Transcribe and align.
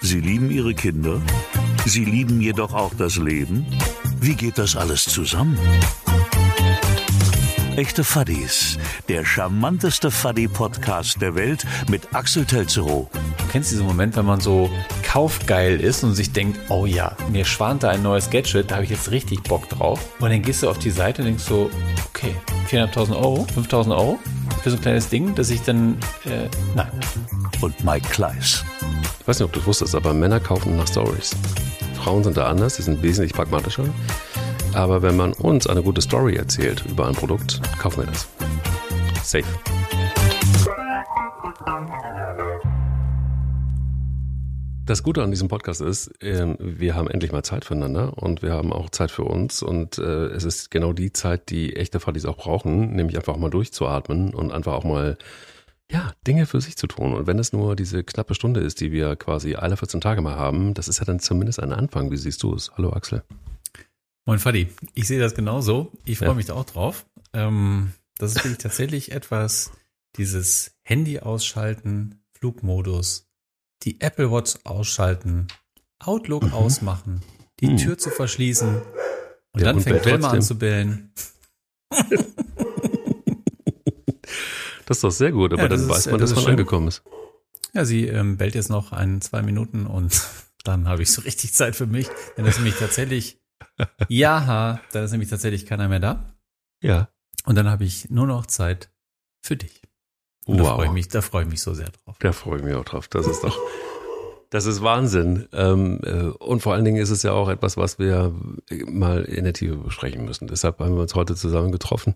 Sie 0.00 0.20
lieben 0.20 0.50
Ihre 0.50 0.74
Kinder? 0.74 1.20
Sie 1.86 2.04
lieben 2.04 2.40
jedoch 2.40 2.74
auch 2.74 2.92
das 2.94 3.16
Leben? 3.16 3.66
Wie 4.20 4.34
geht 4.34 4.58
das 4.58 4.76
alles 4.76 5.04
zusammen? 5.04 5.58
Echte 7.76 8.04
Fuddies, 8.04 8.78
der 9.08 9.24
charmanteste 9.24 10.10
Fuddy-Podcast 10.10 11.22
der 11.22 11.34
Welt 11.34 11.64
mit 11.88 12.14
Axel 12.14 12.44
Telzerow. 12.44 13.08
Du 13.52 13.58
kennst 13.58 13.70
diesen 13.70 13.84
Moment, 13.84 14.16
wenn 14.16 14.24
man 14.24 14.40
so 14.40 14.70
kaufgeil 15.02 15.78
ist 15.78 16.02
und 16.04 16.14
sich 16.14 16.32
denkt, 16.32 16.58
oh 16.70 16.86
ja, 16.86 17.14
mir 17.30 17.44
schwant 17.44 17.82
da 17.82 17.90
ein 17.90 18.02
neues 18.02 18.30
Gadget, 18.30 18.70
da 18.70 18.76
habe 18.76 18.84
ich 18.84 18.90
jetzt 18.90 19.10
richtig 19.10 19.42
Bock 19.42 19.68
drauf. 19.68 20.00
Und 20.20 20.30
dann 20.30 20.40
gehst 20.40 20.62
du 20.62 20.70
auf 20.70 20.78
die 20.78 20.88
Seite 20.88 21.20
und 21.20 21.26
denkst 21.26 21.44
so, 21.44 21.68
okay, 22.08 22.34
4.500 22.70 23.14
Euro, 23.14 23.46
5.000 23.54 23.90
Euro 23.90 24.18
für 24.62 24.70
so 24.70 24.76
ein 24.76 24.80
kleines 24.80 25.10
Ding, 25.10 25.34
dass 25.34 25.50
ich 25.50 25.60
dann, 25.60 25.98
äh, 26.24 26.48
nein. 26.74 26.88
Und 27.60 27.84
Mike 27.84 28.08
Kleiss. 28.08 28.64
Ich 29.20 29.28
weiß 29.28 29.40
nicht, 29.40 29.44
ob 29.44 29.52
du 29.52 29.66
wusstest, 29.66 29.94
aber 29.94 30.14
Männer 30.14 30.40
kaufen 30.40 30.78
nach 30.78 30.88
Stories. 30.88 31.36
Frauen 32.02 32.24
sind 32.24 32.38
da 32.38 32.46
anders, 32.46 32.76
die 32.76 32.82
sind 32.82 33.02
wesentlich 33.02 33.34
pragmatischer. 33.34 33.84
Aber 34.72 35.02
wenn 35.02 35.18
man 35.18 35.34
uns 35.34 35.66
eine 35.66 35.82
gute 35.82 36.00
Story 36.00 36.36
erzählt 36.36 36.86
über 36.88 37.06
ein 37.06 37.14
Produkt, 37.14 37.60
kaufen 37.78 37.98
wir 37.98 38.06
das. 38.06 38.26
Safe. 39.22 39.44
Das 44.92 45.02
Gute 45.02 45.22
an 45.22 45.30
diesem 45.30 45.48
Podcast 45.48 45.80
ist, 45.80 46.12
ähm, 46.20 46.58
wir 46.60 46.94
haben 46.94 47.08
endlich 47.08 47.32
mal 47.32 47.42
Zeit 47.42 47.64
füreinander 47.64 48.18
und 48.18 48.42
wir 48.42 48.52
haben 48.52 48.74
auch 48.74 48.90
Zeit 48.90 49.10
für 49.10 49.24
uns 49.24 49.62
und 49.62 49.96
äh, 49.96 50.26
es 50.26 50.44
ist 50.44 50.70
genau 50.70 50.92
die 50.92 51.14
Zeit, 51.14 51.48
die 51.48 51.76
echte 51.76 51.98
Fadis 51.98 52.26
auch 52.26 52.36
brauchen, 52.36 52.92
nämlich 52.92 53.16
einfach 53.16 53.38
mal 53.38 53.48
durchzuatmen 53.48 54.34
und 54.34 54.52
einfach 54.52 54.74
auch 54.74 54.84
mal 54.84 55.16
ja, 55.90 56.12
Dinge 56.26 56.44
für 56.44 56.60
sich 56.60 56.76
zu 56.76 56.88
tun. 56.88 57.14
Und 57.14 57.26
wenn 57.26 57.38
es 57.38 57.54
nur 57.54 57.74
diese 57.74 58.04
knappe 58.04 58.34
Stunde 58.34 58.60
ist, 58.60 58.82
die 58.82 58.92
wir 58.92 59.16
quasi 59.16 59.54
alle 59.54 59.78
14 59.78 60.02
Tage 60.02 60.20
mal 60.20 60.36
haben, 60.36 60.74
das 60.74 60.88
ist 60.88 60.98
ja 60.98 61.06
dann 61.06 61.20
zumindest 61.20 61.60
ein 61.60 61.72
Anfang. 61.72 62.10
Wie 62.10 62.18
siehst 62.18 62.42
du 62.42 62.54
es? 62.54 62.70
Hallo 62.76 62.92
Axel. 62.92 63.22
Moin 64.26 64.40
Fadi, 64.40 64.68
ich 64.92 65.08
sehe 65.08 65.18
das 65.18 65.34
genauso. 65.34 65.90
Ich 66.04 66.18
freue 66.18 66.28
ja. 66.28 66.34
mich 66.34 66.46
da 66.48 66.52
auch 66.52 66.66
drauf. 66.66 67.06
Ähm, 67.32 67.92
das 68.18 68.36
ist 68.36 68.60
tatsächlich 68.60 69.10
etwas, 69.12 69.72
dieses 70.16 70.76
Handy 70.82 71.18
ausschalten, 71.20 72.22
Flugmodus, 72.34 73.31
die 73.82 74.00
Apple 74.00 74.30
Watch 74.30 74.54
ausschalten, 74.64 75.46
Outlook 75.98 76.44
mhm. 76.44 76.52
ausmachen, 76.54 77.22
die 77.60 77.68
mhm. 77.68 77.76
Tür 77.76 77.98
zu 77.98 78.10
verschließen 78.10 78.82
und 79.52 79.60
Der 79.60 79.64
dann 79.64 79.76
Hund 79.76 79.84
fängt 79.84 80.04
Wilma 80.04 80.30
an 80.30 80.42
zu 80.42 80.58
bellen. 80.58 81.12
das 84.86 84.96
ist 84.98 85.04
doch 85.04 85.10
sehr 85.10 85.32
gut, 85.32 85.52
aber 85.52 85.62
ja, 85.62 85.68
dann 85.68 85.88
weiß 85.88 86.06
man, 86.06 86.20
dass 86.20 86.34
man 86.34 86.46
angekommen 86.46 86.88
ist. 86.88 87.02
Ja, 87.74 87.84
sie 87.84 88.06
ähm, 88.06 88.36
bellt 88.36 88.54
jetzt 88.54 88.70
noch 88.70 88.92
ein, 88.92 89.20
zwei 89.20 89.42
Minuten 89.42 89.86
und 89.86 90.20
dann 90.64 90.88
habe 90.88 91.02
ich 91.02 91.10
so 91.10 91.22
richtig 91.22 91.52
Zeit 91.54 91.76
für 91.76 91.86
mich. 91.86 92.08
Denn 92.36 92.44
das 92.44 92.54
ist 92.54 92.60
nämlich 92.60 92.78
tatsächlich, 92.78 93.40
ja, 94.08 94.80
da 94.92 95.04
ist 95.04 95.12
nämlich 95.12 95.30
tatsächlich 95.30 95.66
keiner 95.66 95.88
mehr 95.88 96.00
da. 96.00 96.34
Ja. 96.82 97.08
Und 97.44 97.56
dann 97.56 97.68
habe 97.68 97.84
ich 97.84 98.10
nur 98.10 98.26
noch 98.26 98.46
Zeit 98.46 98.90
für 99.42 99.56
dich. 99.56 99.82
Und 100.46 100.58
wow. 100.60 100.68
Da 100.68 100.74
freue 100.74 100.86
ich 100.86 100.92
mich, 100.92 101.08
da 101.08 101.20
freue 101.20 101.42
ich 101.44 101.50
mich 101.50 101.62
so 101.62 101.74
sehr 101.74 101.88
drauf. 101.90 102.16
Da 102.18 102.32
freue 102.32 102.58
ich 102.58 102.64
mich 102.64 102.74
auch 102.74 102.84
drauf. 102.84 103.08
Das 103.08 103.26
ist 103.26 103.44
doch, 103.44 103.58
das 104.50 104.66
ist 104.66 104.82
Wahnsinn. 104.82 105.46
Ähm, 105.52 106.00
äh, 106.04 106.24
und 106.24 106.60
vor 106.60 106.74
allen 106.74 106.84
Dingen 106.84 107.00
ist 107.00 107.10
es 107.10 107.22
ja 107.22 107.32
auch 107.32 107.48
etwas, 107.48 107.76
was 107.76 107.98
wir 107.98 108.34
mal 108.86 109.22
in 109.22 109.44
der 109.44 109.52
Tiefe 109.52 109.76
besprechen 109.76 110.24
müssen. 110.24 110.48
Deshalb 110.48 110.80
haben 110.80 110.94
wir 110.94 111.02
uns 111.02 111.14
heute 111.14 111.36
zusammen 111.36 111.72
getroffen. 111.72 112.14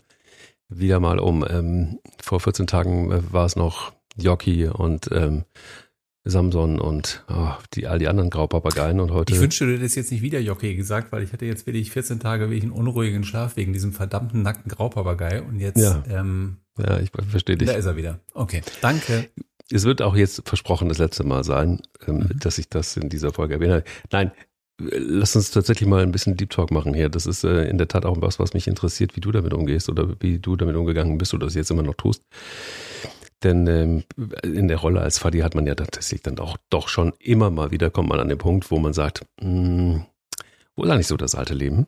Wieder 0.69 0.99
mal 0.99 1.19
um. 1.19 1.47
Ähm, 1.49 2.01
vor 2.21 2.41
14 2.41 2.67
Tagen 2.67 3.13
äh, 3.13 3.33
war 3.33 3.47
es 3.47 3.55
noch 3.55 3.93
Jockey 4.17 4.67
und 4.67 5.09
ähm, 5.13 5.45
Samson 6.25 6.81
und 6.81 7.25
oh, 7.29 7.53
die, 7.75 7.87
all 7.87 8.01
die 8.01 8.09
anderen 8.09 8.31
Graupapageien 8.31 8.99
und 8.99 9.13
heute. 9.13 9.33
Ich 9.33 9.41
wünschte, 9.41 9.67
du 9.67 9.75
hättest 9.75 9.95
jetzt 9.95 10.11
nicht 10.11 10.23
wieder 10.23 10.41
Jockey 10.41 10.75
gesagt, 10.75 11.13
weil 11.13 11.23
ich 11.23 11.33
hatte 11.33 11.47
jetzt 11.47 11.67
wirklich 11.67 11.93
14 11.93 12.19
Tage 12.19 12.47
wirklich 12.47 12.65
einen 12.65 12.73
unruhigen 12.73 13.23
Schlaf 13.23 13.57
wegen 13.57 13.73
diesem 13.73 13.93
verdammten 13.93 14.43
nackten 14.43 14.69
Graupapagei 14.71 15.41
und 15.41 15.61
jetzt 15.61 15.79
ja. 15.79 16.03
ähm, 16.09 16.59
ja, 16.79 17.01
ich 17.01 17.11
verstehe 17.29 17.57
dich. 17.57 17.69
Da 17.69 17.75
ist 17.75 17.87
er 17.87 17.97
wieder. 17.97 18.21
Okay, 18.35 18.63
danke. 18.81 19.29
Es 19.71 19.85
wird 19.85 20.03
auch 20.03 20.15
jetzt 20.15 20.43
versprochen 20.47 20.89
das 20.89 20.99
letzte 20.99 21.25
Mal 21.25 21.43
sein, 21.43 21.81
ähm, 22.07 22.19
mhm. 22.19 22.39
dass 22.39 22.59
ich 22.59 22.69
das 22.69 22.97
in 22.97 23.09
dieser 23.09 23.33
Folge 23.33 23.55
erwähne. 23.55 23.83
Nein, 24.13 24.31
lass 24.79 25.35
uns 25.35 25.51
tatsächlich 25.51 25.89
mal 25.89 26.03
ein 26.03 26.13
bisschen 26.13 26.37
Deep 26.37 26.51
Talk 26.51 26.71
machen 26.71 26.95
hier. 26.95 27.09
Das 27.09 27.27
ist 27.27 27.45
äh, 27.45 27.65
in 27.65 27.79
der 27.79 27.89
Tat 27.89 28.05
auch 28.05 28.21
was, 28.21 28.39
was 28.39 28.55
mich 28.55 28.69
interessiert, 28.69 29.17
wie 29.17 29.21
du 29.21 29.33
damit 29.33 29.55
umgehst 29.55 29.89
oder 29.89 30.21
wie 30.21 30.39
du 30.39 30.57
damit 30.57 30.77
umgegangen 30.77 31.19
bist 31.19 31.35
oder 31.35 31.47
das 31.47 31.55
jetzt 31.55 31.71
immer 31.71 31.83
noch 31.83 31.95
tust. 31.95 32.23
Denn 33.43 33.67
ähm, 33.67 34.05
in 34.43 34.69
der 34.69 34.79
Rolle 34.79 35.01
als 35.01 35.19
Fadi 35.19 35.41
hat 35.41 35.55
man 35.55 35.67
ja 35.67 35.75
tatsächlich 35.75 36.23
dann 36.23 36.39
auch 36.39 36.57
doch 36.71 36.89
schon 36.89 37.13
immer 37.19 37.51
mal 37.51 37.71
wieder 37.71 37.91
kommt 37.91 38.09
man 38.09 38.21
an 38.21 38.29
den 38.29 38.39
Punkt, 38.39 38.71
wo 38.71 38.79
man 38.79 38.93
sagt, 38.93 39.27
mh, 39.41 39.47
hm, 39.49 40.07
wo 40.75 40.85
ist 40.85 40.91
eigentlich 40.91 41.07
so 41.07 41.17
das 41.17 41.35
alte 41.35 41.55
Leben? 41.55 41.87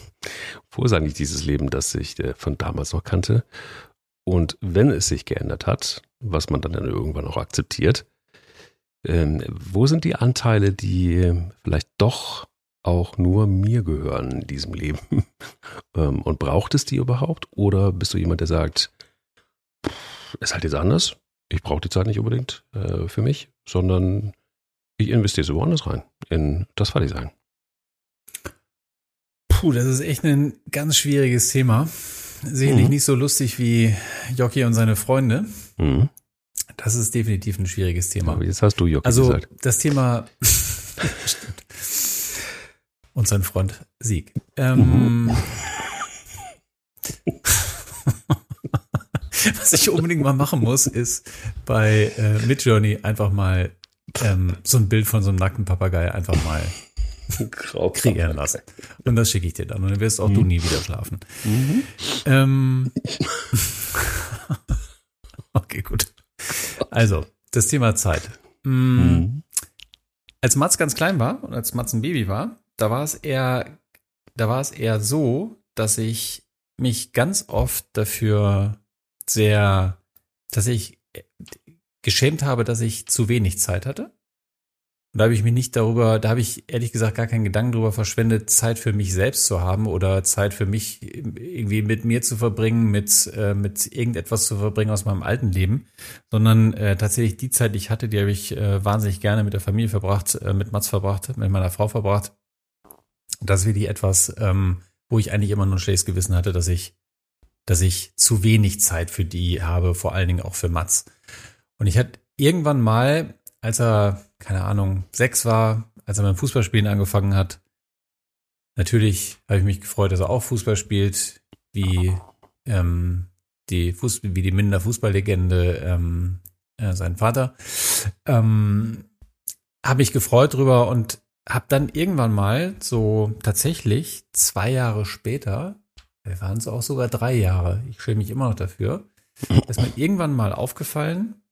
wo 0.70 0.84
ist 0.84 0.92
eigentlich 0.92 1.14
dieses 1.14 1.44
Leben, 1.44 1.70
das 1.70 1.94
ich 1.94 2.18
äh, 2.18 2.34
von 2.36 2.58
damals 2.58 2.92
noch 2.92 3.04
kannte? 3.04 3.44
Und 4.28 4.58
wenn 4.60 4.90
es 4.90 5.08
sich 5.08 5.24
geändert 5.24 5.66
hat, 5.66 6.02
was 6.18 6.50
man 6.50 6.60
dann 6.60 6.74
irgendwann 6.74 7.26
auch 7.26 7.36
akzeptiert, 7.36 8.06
ähm, 9.06 9.42
wo 9.48 9.86
sind 9.86 10.04
die 10.04 10.16
Anteile, 10.16 10.72
die 10.72 11.32
vielleicht 11.62 11.88
doch 11.96 12.48
auch 12.82 13.18
nur 13.18 13.46
mir 13.46 13.82
gehören 13.82 14.32
in 14.32 14.46
diesem 14.46 14.74
Leben? 14.74 14.98
ähm, 15.96 16.22
und 16.22 16.40
braucht 16.40 16.74
es 16.74 16.84
die 16.84 16.96
überhaupt? 16.96 17.46
Oder 17.52 17.92
bist 17.92 18.14
du 18.14 18.18
jemand, 18.18 18.40
der 18.40 18.48
sagt, 18.48 18.90
ist 20.40 20.54
halt 20.54 20.64
jetzt 20.64 20.74
anders, 20.74 21.16
ich 21.48 21.62
brauche 21.62 21.80
die 21.80 21.88
Zeit 21.88 22.06
nicht 22.06 22.18
unbedingt 22.18 22.64
äh, 22.72 23.06
für 23.06 23.22
mich, 23.22 23.48
sondern 23.68 24.32
ich 24.98 25.10
investiere 25.10 25.54
woanders 25.54 25.86
rein, 25.86 26.02
in 26.30 26.66
das 26.74 26.90
Fahrdesign. 26.90 27.30
Puh, 29.48 29.72
das 29.72 29.84
ist 29.84 30.00
echt 30.00 30.24
ein 30.24 30.54
ganz 30.70 30.96
schwieriges 30.96 31.48
Thema. 31.50 31.88
Sicherlich 32.42 32.84
mhm. 32.84 32.90
nicht 32.90 33.04
so 33.04 33.14
lustig 33.14 33.58
wie 33.58 33.94
Jockey 34.36 34.64
und 34.64 34.74
seine 34.74 34.96
Freunde. 34.96 35.44
Mhm. 35.78 36.08
Das 36.76 36.94
ist 36.94 37.14
definitiv 37.14 37.58
ein 37.58 37.66
schwieriges 37.66 38.10
Thema. 38.10 38.32
Aber 38.32 38.44
jetzt 38.44 38.62
hast 38.62 38.76
du 38.76 38.86
Jockey 38.86 39.06
also, 39.06 39.26
gesagt. 39.26 39.46
Also 39.46 39.56
das 39.62 39.78
Thema 39.78 40.26
und 43.14 43.28
sein 43.28 43.42
Freund 43.42 43.80
Sieg. 43.98 44.32
Ähm, 44.56 45.26
mhm. 45.26 45.36
Was 49.58 49.72
ich 49.72 49.88
unbedingt 49.90 50.22
mal 50.22 50.32
machen 50.32 50.60
muss, 50.60 50.86
ist 50.86 51.30
bei 51.64 52.12
äh, 52.16 52.38
Midjourney 52.46 52.98
einfach 53.02 53.30
mal 53.30 53.70
ähm, 54.22 54.56
so 54.64 54.78
ein 54.78 54.88
Bild 54.88 55.06
von 55.06 55.22
so 55.22 55.28
einem 55.30 55.38
nackten 55.38 55.64
Papagei 55.64 56.12
einfach 56.12 56.34
mal 56.44 56.62
kreieren 57.92 58.36
lassen. 58.36 58.60
Und 59.04 59.16
das 59.16 59.30
schicke 59.30 59.46
ich 59.46 59.54
dir 59.54 59.66
dann. 59.66 59.82
Und 59.82 59.90
dann 59.90 60.00
wirst 60.00 60.20
auch 60.20 60.28
mhm. 60.28 60.34
du 60.34 60.42
nie 60.42 60.62
wieder 60.62 60.82
schlafen. 60.82 61.20
Mhm. 61.44 61.82
Ähm, 62.26 62.92
okay, 65.52 65.82
gut. 65.82 66.12
Also, 66.90 67.26
das 67.50 67.68
Thema 67.68 67.94
Zeit. 67.94 68.28
Mm, 68.64 68.70
mhm. 68.70 69.42
Als 70.40 70.56
Mats 70.56 70.78
ganz 70.78 70.94
klein 70.94 71.18
war 71.18 71.42
und 71.42 71.54
als 71.54 71.74
Mats 71.74 71.92
ein 71.92 72.02
Baby 72.02 72.28
war, 72.28 72.58
da 72.76 72.90
war 72.90 73.02
es 73.02 73.14
eher, 73.14 73.78
da 74.34 74.48
war 74.48 74.60
es 74.60 74.70
eher 74.70 75.00
so, 75.00 75.62
dass 75.74 75.98
ich 75.98 76.44
mich 76.78 77.12
ganz 77.12 77.46
oft 77.48 77.86
dafür 77.94 78.78
sehr, 79.28 79.98
dass 80.50 80.66
ich 80.66 80.98
äh, 81.12 81.22
geschämt 82.02 82.42
habe, 82.42 82.64
dass 82.64 82.80
ich 82.80 83.06
zu 83.06 83.28
wenig 83.28 83.58
Zeit 83.58 83.86
hatte. 83.86 84.12
Und 85.16 85.20
da 85.20 85.24
habe 85.24 85.32
ich 85.34 85.42
mich 85.42 85.54
nicht 85.54 85.74
darüber, 85.76 86.18
da 86.18 86.28
habe 86.28 86.40
ich 86.40 86.70
ehrlich 86.70 86.92
gesagt 86.92 87.14
gar 87.14 87.26
keinen 87.26 87.44
Gedanken 87.44 87.72
darüber 87.72 87.90
verschwendet, 87.90 88.50
Zeit 88.50 88.78
für 88.78 88.92
mich 88.92 89.14
selbst 89.14 89.46
zu 89.46 89.62
haben 89.62 89.86
oder 89.86 90.22
Zeit 90.24 90.52
für 90.52 90.66
mich 90.66 91.00
irgendwie 91.02 91.80
mit 91.80 92.04
mir 92.04 92.20
zu 92.20 92.36
verbringen, 92.36 92.90
mit, 92.90 93.32
äh, 93.34 93.54
mit 93.54 93.90
irgendetwas 93.96 94.44
zu 94.44 94.58
verbringen 94.58 94.90
aus 94.90 95.06
meinem 95.06 95.22
alten 95.22 95.52
Leben, 95.52 95.86
sondern 96.30 96.74
äh, 96.74 96.98
tatsächlich 96.98 97.38
die 97.38 97.48
Zeit, 97.48 97.72
die 97.72 97.78
ich 97.78 97.88
hatte, 97.88 98.10
die 98.10 98.20
habe 98.20 98.30
ich 98.30 98.54
äh, 98.58 98.84
wahnsinnig 98.84 99.22
gerne 99.22 99.42
mit 99.42 99.54
der 99.54 99.62
Familie 99.62 99.88
verbracht, 99.88 100.34
äh, 100.34 100.52
mit 100.52 100.72
Mats 100.72 100.88
verbracht, 100.88 101.34
mit 101.38 101.50
meiner 101.50 101.70
Frau 101.70 101.88
verbracht. 101.88 102.34
Das 103.40 103.60
ist 103.60 103.66
wirklich 103.66 103.88
etwas, 103.88 104.36
ähm, 104.36 104.82
wo 105.08 105.18
ich 105.18 105.32
eigentlich 105.32 105.50
immer 105.50 105.64
nur 105.64 105.76
ein 105.76 105.78
schlechtes 105.78 106.04
Gewissen 106.04 106.36
hatte, 106.36 106.52
dass 106.52 106.68
ich 106.68 106.94
dass 107.64 107.80
ich 107.80 108.14
zu 108.16 108.42
wenig 108.42 108.82
Zeit 108.82 109.10
für 109.10 109.24
die 109.24 109.62
habe, 109.62 109.94
vor 109.94 110.12
allen 110.12 110.28
Dingen 110.28 110.42
auch 110.42 110.54
für 110.54 110.68
Mats. 110.68 111.06
Und 111.78 111.86
ich 111.86 111.96
hatte 111.96 112.20
irgendwann 112.36 112.82
mal, 112.82 113.32
als 113.66 113.80
er, 113.80 114.22
keine 114.38 114.62
Ahnung, 114.62 115.02
sechs 115.10 115.44
war, 115.44 115.90
als 116.04 116.18
er 116.18 116.22
beim 116.22 116.36
Fußballspielen 116.36 116.86
angefangen 116.86 117.34
hat, 117.34 117.60
natürlich 118.76 119.38
habe 119.48 119.58
ich 119.58 119.64
mich 119.64 119.80
gefreut, 119.80 120.12
dass 120.12 120.20
er 120.20 120.30
auch 120.30 120.44
Fußball 120.44 120.76
spielt, 120.76 121.42
wie 121.72 122.16
ähm, 122.64 123.26
die 123.68 123.92
Fuß 123.92 124.22
wie 124.22 124.42
die 124.42 124.52
Minder 124.52 124.80
Fußballlegende 124.80 125.78
ähm, 125.78 126.38
äh, 126.76 126.92
sein 126.92 127.16
Vater. 127.16 127.56
Ähm, 128.24 129.06
habe 129.84 129.98
mich 129.98 130.12
gefreut 130.12 130.54
drüber 130.54 130.86
und 130.86 131.18
habe 131.48 131.64
dann 131.68 131.88
irgendwann 131.88 132.32
mal 132.32 132.76
so 132.78 133.34
tatsächlich 133.42 134.28
zwei 134.32 134.70
Jahre 134.70 135.04
später, 135.04 135.74
wir 136.22 136.40
waren 136.40 136.58
es 136.58 136.68
auch 136.68 136.82
sogar 136.82 137.08
drei 137.08 137.34
Jahre, 137.34 137.82
ich 137.90 138.00
schäme 138.00 138.18
mich 138.18 138.30
immer 138.30 138.48
noch 138.48 138.54
dafür, 138.54 139.08
ist 139.66 139.80
mir 139.80 139.90
irgendwann 139.96 140.36
mal 140.36 140.52
aufgefallen, 140.52 141.42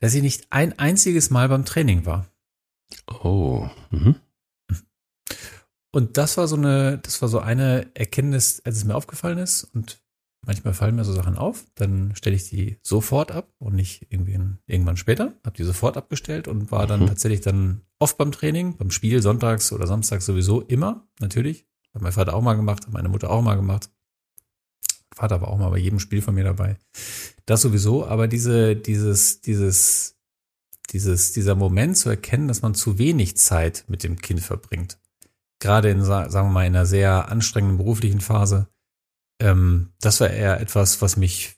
dass 0.00 0.14
ich 0.14 0.22
nicht 0.22 0.46
ein 0.50 0.78
einziges 0.78 1.30
Mal 1.30 1.48
beim 1.48 1.64
Training 1.64 2.06
war. 2.06 2.26
Oh. 3.22 3.68
Mhm. 3.90 4.16
Und 5.90 6.16
das 6.16 6.36
war 6.36 6.48
so 6.48 6.56
eine, 6.56 6.98
das 6.98 7.20
war 7.22 7.28
so 7.28 7.38
eine 7.40 7.90
Erkenntnis, 7.94 8.60
als 8.64 8.76
es 8.76 8.84
mir 8.84 8.94
aufgefallen 8.94 9.38
ist. 9.38 9.64
Und 9.64 10.02
manchmal 10.46 10.74
fallen 10.74 10.96
mir 10.96 11.04
so 11.04 11.12
Sachen 11.12 11.36
auf, 11.36 11.64
dann 11.74 12.14
stelle 12.14 12.36
ich 12.36 12.48
die 12.48 12.78
sofort 12.82 13.32
ab 13.32 13.52
und 13.58 13.74
nicht 13.74 14.06
irgendwie 14.10 14.38
irgendwann 14.66 14.96
später. 14.96 15.34
Habe 15.44 15.56
die 15.56 15.64
sofort 15.64 15.96
abgestellt 15.96 16.46
und 16.46 16.70
war 16.70 16.86
dann 16.86 17.00
mhm. 17.00 17.06
tatsächlich 17.06 17.40
dann 17.40 17.82
oft 17.98 18.18
beim 18.18 18.32
Training, 18.32 18.76
beim 18.76 18.90
Spiel, 18.90 19.22
sonntags 19.22 19.72
oder 19.72 19.86
samstags 19.86 20.26
sowieso 20.26 20.60
immer, 20.60 21.08
natürlich. 21.20 21.66
Hat 21.94 22.02
mein 22.02 22.12
Vater 22.12 22.34
auch 22.34 22.42
mal 22.42 22.54
gemacht, 22.54 22.86
hat 22.86 22.92
meine 22.92 23.08
Mutter 23.08 23.30
auch 23.30 23.42
mal 23.42 23.56
gemacht. 23.56 23.90
Vater 25.18 25.40
war 25.40 25.48
auch 25.48 25.58
mal 25.58 25.70
bei 25.70 25.78
jedem 25.78 25.98
Spiel 25.98 26.22
von 26.22 26.34
mir 26.34 26.44
dabei. 26.44 26.76
Das 27.44 27.62
sowieso, 27.62 28.06
aber 28.06 28.28
diese, 28.28 28.76
dieses, 28.76 29.40
dieses, 29.40 30.16
dieses, 30.90 31.32
dieser 31.32 31.56
Moment 31.56 31.98
zu 31.98 32.08
erkennen, 32.08 32.46
dass 32.46 32.62
man 32.62 32.74
zu 32.74 32.98
wenig 32.98 33.36
Zeit 33.36 33.84
mit 33.88 34.04
dem 34.04 34.20
Kind 34.20 34.40
verbringt. 34.40 34.98
Gerade 35.58 35.90
in, 35.90 36.04
sagen 36.04 36.32
wir 36.32 36.44
mal, 36.44 36.66
in 36.66 36.76
einer 36.76 36.86
sehr 36.86 37.30
anstrengenden 37.30 37.78
beruflichen 37.78 38.20
Phase. 38.20 38.68
Ähm, 39.40 39.92
das 40.00 40.20
war 40.20 40.30
eher 40.30 40.60
etwas, 40.60 41.02
was 41.02 41.16
mich, 41.16 41.56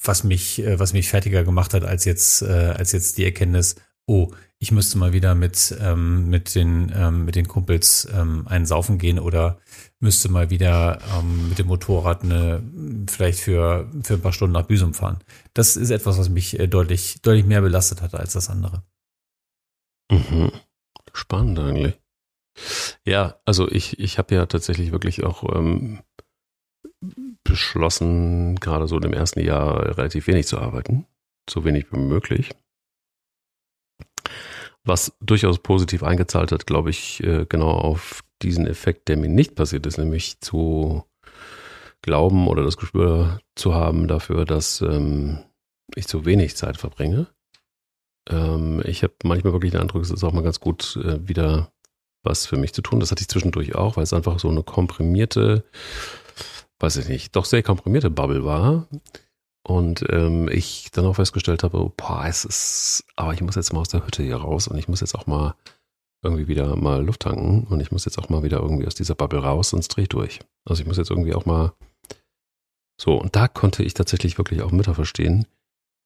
was 0.00 0.22
mich, 0.22 0.60
äh, 0.60 0.78
was 0.78 0.92
mich 0.92 1.08
fertiger 1.08 1.42
gemacht 1.42 1.74
hat 1.74 1.84
als 1.84 2.04
jetzt, 2.04 2.42
äh, 2.42 2.74
als 2.76 2.92
jetzt 2.92 3.18
die 3.18 3.24
Erkenntnis, 3.24 3.74
oh, 4.08 4.32
ich 4.58 4.72
müsste 4.72 4.98
mal 4.98 5.12
wieder 5.12 5.34
mit, 5.36 5.76
ähm, 5.80 6.28
mit, 6.30 6.54
den, 6.54 6.90
ähm, 6.96 7.26
mit 7.26 7.36
den 7.36 7.46
Kumpels 7.46 8.08
ähm, 8.12 8.48
einen 8.48 8.66
saufen 8.66 8.98
gehen 8.98 9.20
oder 9.20 9.60
müsste 10.00 10.30
mal 10.30 10.50
wieder 10.50 10.98
ähm, 11.14 11.50
mit 11.50 11.58
dem 11.58 11.68
Motorrad 11.68 12.24
eine, 12.24 12.62
vielleicht 13.08 13.38
für, 13.38 13.88
für 14.02 14.14
ein 14.14 14.22
paar 14.22 14.32
Stunden 14.32 14.54
nach 14.54 14.66
Büsum 14.66 14.94
fahren. 14.94 15.18
Das 15.54 15.76
ist 15.76 15.90
etwas, 15.90 16.18
was 16.18 16.30
mich 16.30 16.58
äh, 16.58 16.66
deutlich, 16.66 17.20
deutlich 17.22 17.44
mehr 17.44 17.60
belastet 17.60 18.02
hatte 18.02 18.18
als 18.18 18.32
das 18.32 18.48
andere. 18.48 18.82
Mhm. 20.10 20.50
Spannend 21.12 21.58
eigentlich. 21.58 22.00
Ja, 23.04 23.38
also 23.44 23.70
ich, 23.70 24.00
ich 24.00 24.18
habe 24.18 24.34
ja 24.34 24.46
tatsächlich 24.46 24.90
wirklich 24.90 25.22
auch 25.22 25.54
ähm, 25.54 26.00
beschlossen, 27.44 28.56
gerade 28.56 28.88
so 28.88 28.98
dem 28.98 29.12
ersten 29.12 29.40
Jahr 29.40 29.96
relativ 29.98 30.26
wenig 30.26 30.46
zu 30.46 30.58
arbeiten. 30.58 31.06
So 31.48 31.64
wenig 31.64 31.92
wie 31.92 31.98
möglich 31.98 32.50
was 34.88 35.12
durchaus 35.20 35.58
positiv 35.58 36.02
eingezahlt 36.02 36.50
hat, 36.50 36.66
glaube 36.66 36.90
ich, 36.90 37.22
äh, 37.22 37.46
genau 37.48 37.70
auf 37.70 38.22
diesen 38.42 38.66
Effekt, 38.66 39.08
der 39.08 39.16
mir 39.16 39.28
nicht 39.28 39.54
passiert 39.54 39.86
ist, 39.86 39.98
nämlich 39.98 40.40
zu 40.40 41.04
glauben 42.02 42.48
oder 42.48 42.62
das 42.62 42.76
Gespür 42.76 43.40
zu 43.54 43.74
haben 43.74 44.08
dafür, 44.08 44.44
dass 44.44 44.80
ähm, 44.80 45.40
ich 45.94 46.06
zu 46.06 46.24
wenig 46.24 46.56
Zeit 46.56 46.76
verbringe. 46.76 47.26
Ähm, 48.28 48.82
ich 48.84 49.02
habe 49.02 49.14
manchmal 49.24 49.52
wirklich 49.52 49.72
den 49.72 49.80
Eindruck, 49.80 50.02
es 50.02 50.10
ist 50.10 50.24
auch 50.24 50.32
mal 50.32 50.42
ganz 50.42 50.60
gut, 50.60 50.96
äh, 51.02 51.26
wieder 51.28 51.72
was 52.22 52.46
für 52.46 52.56
mich 52.56 52.72
zu 52.72 52.82
tun. 52.82 53.00
Das 53.00 53.10
hatte 53.10 53.22
ich 53.22 53.28
zwischendurch 53.28 53.74
auch, 53.74 53.96
weil 53.96 54.04
es 54.04 54.12
einfach 54.12 54.38
so 54.38 54.48
eine 54.48 54.62
komprimierte, 54.62 55.64
weiß 56.78 56.96
ich 56.96 57.08
nicht, 57.08 57.36
doch 57.36 57.44
sehr 57.44 57.62
komprimierte 57.62 58.10
Bubble 58.10 58.44
war, 58.44 58.88
und 59.68 60.02
ähm, 60.08 60.48
ich 60.48 60.90
dann 60.92 61.04
auch 61.04 61.16
festgestellt 61.16 61.62
habe, 61.62 61.92
boah, 61.94 62.24
es 62.26 62.46
ist, 62.46 63.04
aber 63.16 63.34
ich 63.34 63.42
muss 63.42 63.54
jetzt 63.54 63.72
mal 63.72 63.80
aus 63.80 63.88
der 63.88 64.06
Hütte 64.06 64.22
hier 64.22 64.36
raus 64.36 64.66
und 64.66 64.78
ich 64.78 64.88
muss 64.88 65.00
jetzt 65.00 65.14
auch 65.14 65.26
mal 65.26 65.54
irgendwie 66.22 66.48
wieder 66.48 66.74
mal 66.74 67.04
Luft 67.04 67.20
tanken 67.20 67.66
und 67.68 67.80
ich 67.80 67.92
muss 67.92 68.06
jetzt 68.06 68.18
auch 68.18 68.30
mal 68.30 68.42
wieder 68.42 68.60
irgendwie 68.60 68.86
aus 68.86 68.94
dieser 68.94 69.14
Bubble 69.14 69.40
raus, 69.40 69.70
sonst 69.70 69.88
drehe 69.88 70.04
ich 70.04 70.08
durch. 70.08 70.40
Also 70.64 70.80
ich 70.80 70.86
muss 70.86 70.96
jetzt 70.96 71.10
irgendwie 71.10 71.34
auch 71.34 71.44
mal 71.44 71.74
so, 72.98 73.20
und 73.20 73.36
da 73.36 73.46
konnte 73.46 73.84
ich 73.84 73.92
tatsächlich 73.92 74.38
wirklich 74.38 74.62
auch 74.62 74.72
Mütter 74.72 74.94
verstehen, 74.94 75.46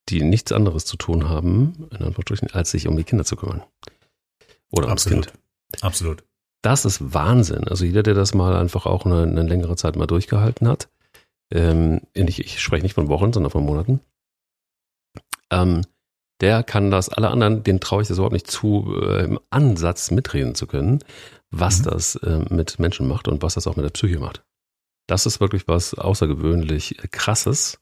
die 0.08 0.22
nichts 0.22 0.50
anderes 0.50 0.84
zu 0.84 0.96
tun 0.96 1.28
haben, 1.28 1.88
in 1.92 1.98
Anführungsstrichen, 1.98 2.50
als 2.50 2.72
sich 2.72 2.88
um 2.88 2.96
die 2.96 3.04
Kinder 3.04 3.24
zu 3.24 3.36
kümmern. 3.36 3.62
Oder 4.72 4.88
ums 4.88 5.06
Absolut. 5.06 5.26
Kind. 5.28 5.84
Absolut. 5.84 6.24
Das 6.62 6.84
ist 6.84 7.14
Wahnsinn. 7.14 7.68
Also 7.68 7.84
jeder, 7.84 8.02
der 8.02 8.14
das 8.14 8.34
mal 8.34 8.56
einfach 8.56 8.86
auch 8.86 9.06
eine, 9.06 9.22
eine 9.22 9.44
längere 9.44 9.76
Zeit 9.76 9.94
mal 9.94 10.06
durchgehalten 10.06 10.66
hat, 10.66 10.88
ähm, 11.52 12.00
ich, 12.14 12.40
ich 12.40 12.60
spreche 12.60 12.82
nicht 12.82 12.94
von 12.94 13.08
Wochen, 13.08 13.32
sondern 13.32 13.50
von 13.50 13.64
Monaten, 13.64 14.00
ähm, 15.50 15.82
der 16.40 16.62
kann 16.62 16.90
das, 16.90 17.08
alle 17.08 17.30
anderen, 17.30 17.62
denen 17.62 17.80
traue 17.80 18.02
ich 18.02 18.08
das 18.08 18.16
überhaupt 18.16 18.32
nicht 18.32 18.50
zu, 18.50 18.96
äh, 19.00 19.24
im 19.24 19.38
Ansatz 19.50 20.10
mitreden 20.10 20.54
zu 20.54 20.66
können, 20.66 20.98
was 21.50 21.80
mhm. 21.80 21.84
das 21.84 22.16
äh, 22.16 22.40
mit 22.50 22.78
Menschen 22.78 23.06
macht 23.06 23.28
und 23.28 23.42
was 23.42 23.54
das 23.54 23.66
auch 23.66 23.76
mit 23.76 23.84
der 23.84 23.90
Psyche 23.90 24.18
macht. 24.18 24.42
Das 25.06 25.26
ist 25.26 25.40
wirklich 25.40 25.68
was 25.68 25.94
außergewöhnlich 25.94 26.96
krasses. 27.10 27.80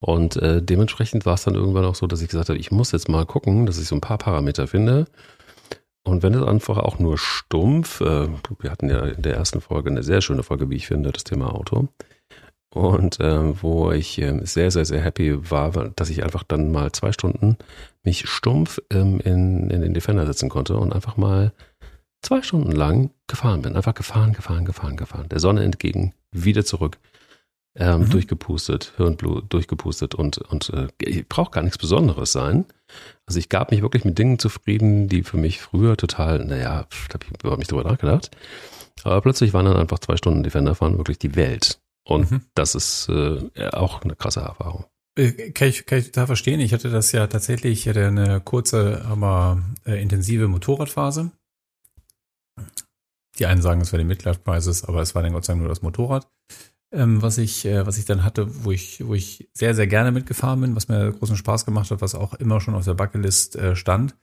Und 0.00 0.36
äh, 0.36 0.62
dementsprechend 0.62 1.26
war 1.26 1.34
es 1.34 1.44
dann 1.44 1.54
irgendwann 1.54 1.84
auch 1.84 1.94
so, 1.94 2.06
dass 2.06 2.22
ich 2.22 2.28
gesagt 2.28 2.48
habe, 2.48 2.58
ich 2.58 2.70
muss 2.70 2.92
jetzt 2.92 3.08
mal 3.08 3.26
gucken, 3.26 3.66
dass 3.66 3.78
ich 3.78 3.86
so 3.86 3.94
ein 3.94 4.00
paar 4.00 4.18
Parameter 4.18 4.66
finde. 4.66 5.06
Und 6.02 6.22
wenn 6.22 6.34
es 6.34 6.42
einfach 6.42 6.78
auch 6.78 6.98
nur 6.98 7.18
stumpf, 7.18 8.00
äh, 8.00 8.28
wir 8.58 8.70
hatten 8.70 8.88
ja 8.88 9.04
in 9.04 9.22
der 9.22 9.34
ersten 9.34 9.60
Folge 9.60 9.90
eine 9.90 10.02
sehr 10.02 10.22
schöne 10.22 10.42
Folge, 10.42 10.70
wie 10.70 10.76
ich 10.76 10.86
finde, 10.86 11.12
das 11.12 11.24
Thema 11.24 11.54
Auto 11.54 11.88
und 12.72 13.18
äh, 13.20 13.62
wo 13.62 13.90
ich 13.90 14.20
äh, 14.20 14.40
sehr, 14.44 14.70
sehr, 14.70 14.84
sehr 14.84 15.00
happy 15.00 15.50
war, 15.50 15.70
dass 15.90 16.10
ich 16.10 16.22
einfach 16.22 16.44
dann 16.44 16.70
mal 16.70 16.92
zwei 16.92 17.12
Stunden 17.12 17.56
mich 18.04 18.28
stumpf 18.28 18.80
ähm, 18.90 19.20
in, 19.20 19.70
in 19.70 19.80
den 19.80 19.94
Defender 19.94 20.24
setzen 20.26 20.48
konnte 20.48 20.76
und 20.76 20.92
einfach 20.92 21.16
mal 21.16 21.52
zwei 22.22 22.42
Stunden 22.42 22.72
lang 22.72 23.10
gefahren 23.26 23.62
bin. 23.62 23.76
Einfach 23.76 23.94
gefahren, 23.94 24.32
gefahren, 24.32 24.64
gefahren, 24.64 24.96
gefahren. 24.96 25.28
Der 25.28 25.40
Sonne 25.40 25.64
entgegen, 25.64 26.14
wieder 26.30 26.64
zurück. 26.64 26.98
Ähm, 27.76 28.00
mhm. 28.00 28.10
Durchgepustet, 28.10 28.94
Hirnblut 28.96 29.52
durchgepustet 29.52 30.16
und, 30.16 30.38
und 30.38 30.70
äh, 30.70 30.88
ich 30.98 31.28
brauche 31.28 31.52
gar 31.52 31.62
nichts 31.62 31.78
Besonderes 31.78 32.32
sein. 32.32 32.64
Also 33.26 33.38
ich 33.38 33.48
gab 33.48 33.70
mich 33.70 33.80
wirklich 33.80 34.04
mit 34.04 34.18
Dingen 34.18 34.40
zufrieden, 34.40 35.08
die 35.08 35.22
für 35.22 35.36
mich 35.36 35.60
früher 35.60 35.96
total, 35.96 36.44
naja, 36.44 36.86
da 37.08 37.14
habe 37.14 37.24
ich 37.24 37.40
überhaupt 37.40 37.60
nicht 37.60 37.70
drüber 37.70 37.84
nachgedacht. 37.84 38.30
Aber 39.04 39.20
plötzlich 39.20 39.52
waren 39.52 39.66
dann 39.66 39.76
einfach 39.76 40.00
zwei 40.00 40.16
Stunden 40.16 40.42
Defender 40.42 40.74
fahren 40.74 40.98
wirklich 40.98 41.18
die 41.18 41.36
Welt. 41.36 41.79
Und 42.04 42.30
mhm. 42.30 42.40
das 42.54 42.74
ist 42.74 43.08
äh, 43.08 43.68
auch 43.72 44.02
eine 44.02 44.16
krasse 44.16 44.40
Erfahrung. 44.40 44.86
Äh, 45.16 45.50
kann 45.52 45.68
ich, 45.68 45.86
kann 45.86 45.98
ich 45.98 46.06
total 46.06 46.26
verstehen. 46.26 46.60
Ich 46.60 46.72
hatte 46.72 46.90
das 46.90 47.12
ja 47.12 47.26
tatsächlich, 47.26 47.80
ich 47.80 47.88
hatte 47.88 48.06
eine 48.06 48.40
kurze, 48.40 49.04
aber 49.06 49.62
äh, 49.84 50.00
intensive 50.00 50.48
Motorradphase. 50.48 51.30
Die 53.38 53.46
einen 53.46 53.62
sagen, 53.62 53.80
es 53.80 53.92
war 53.92 53.98
die 53.98 54.04
Midlife 54.04 54.40
Crisis, 54.40 54.84
aber 54.84 55.00
es 55.00 55.14
war 55.14 55.22
dann 55.22 55.32
Gott 55.32 55.44
sei 55.44 55.52
Dank 55.52 55.62
nur 55.62 55.68
das 55.68 55.82
Motorrad, 55.82 56.28
ähm, 56.92 57.22
was 57.22 57.38
ich, 57.38 57.64
äh, 57.64 57.86
was 57.86 57.96
ich 57.96 58.04
dann 58.04 58.24
hatte, 58.24 58.64
wo 58.64 58.70
ich, 58.70 59.06
wo 59.06 59.14
ich 59.14 59.48
sehr, 59.54 59.74
sehr 59.74 59.86
gerne 59.86 60.12
mitgefahren 60.12 60.60
bin, 60.60 60.76
was 60.76 60.88
mir 60.88 61.12
großen 61.12 61.36
Spaß 61.36 61.64
gemacht 61.64 61.90
hat, 61.90 62.00
was 62.00 62.14
auch 62.14 62.34
immer 62.34 62.60
schon 62.60 62.74
auf 62.74 62.84
der 62.84 62.94
Bucketlist 62.94 63.56
äh, 63.56 63.76
stand 63.76 64.14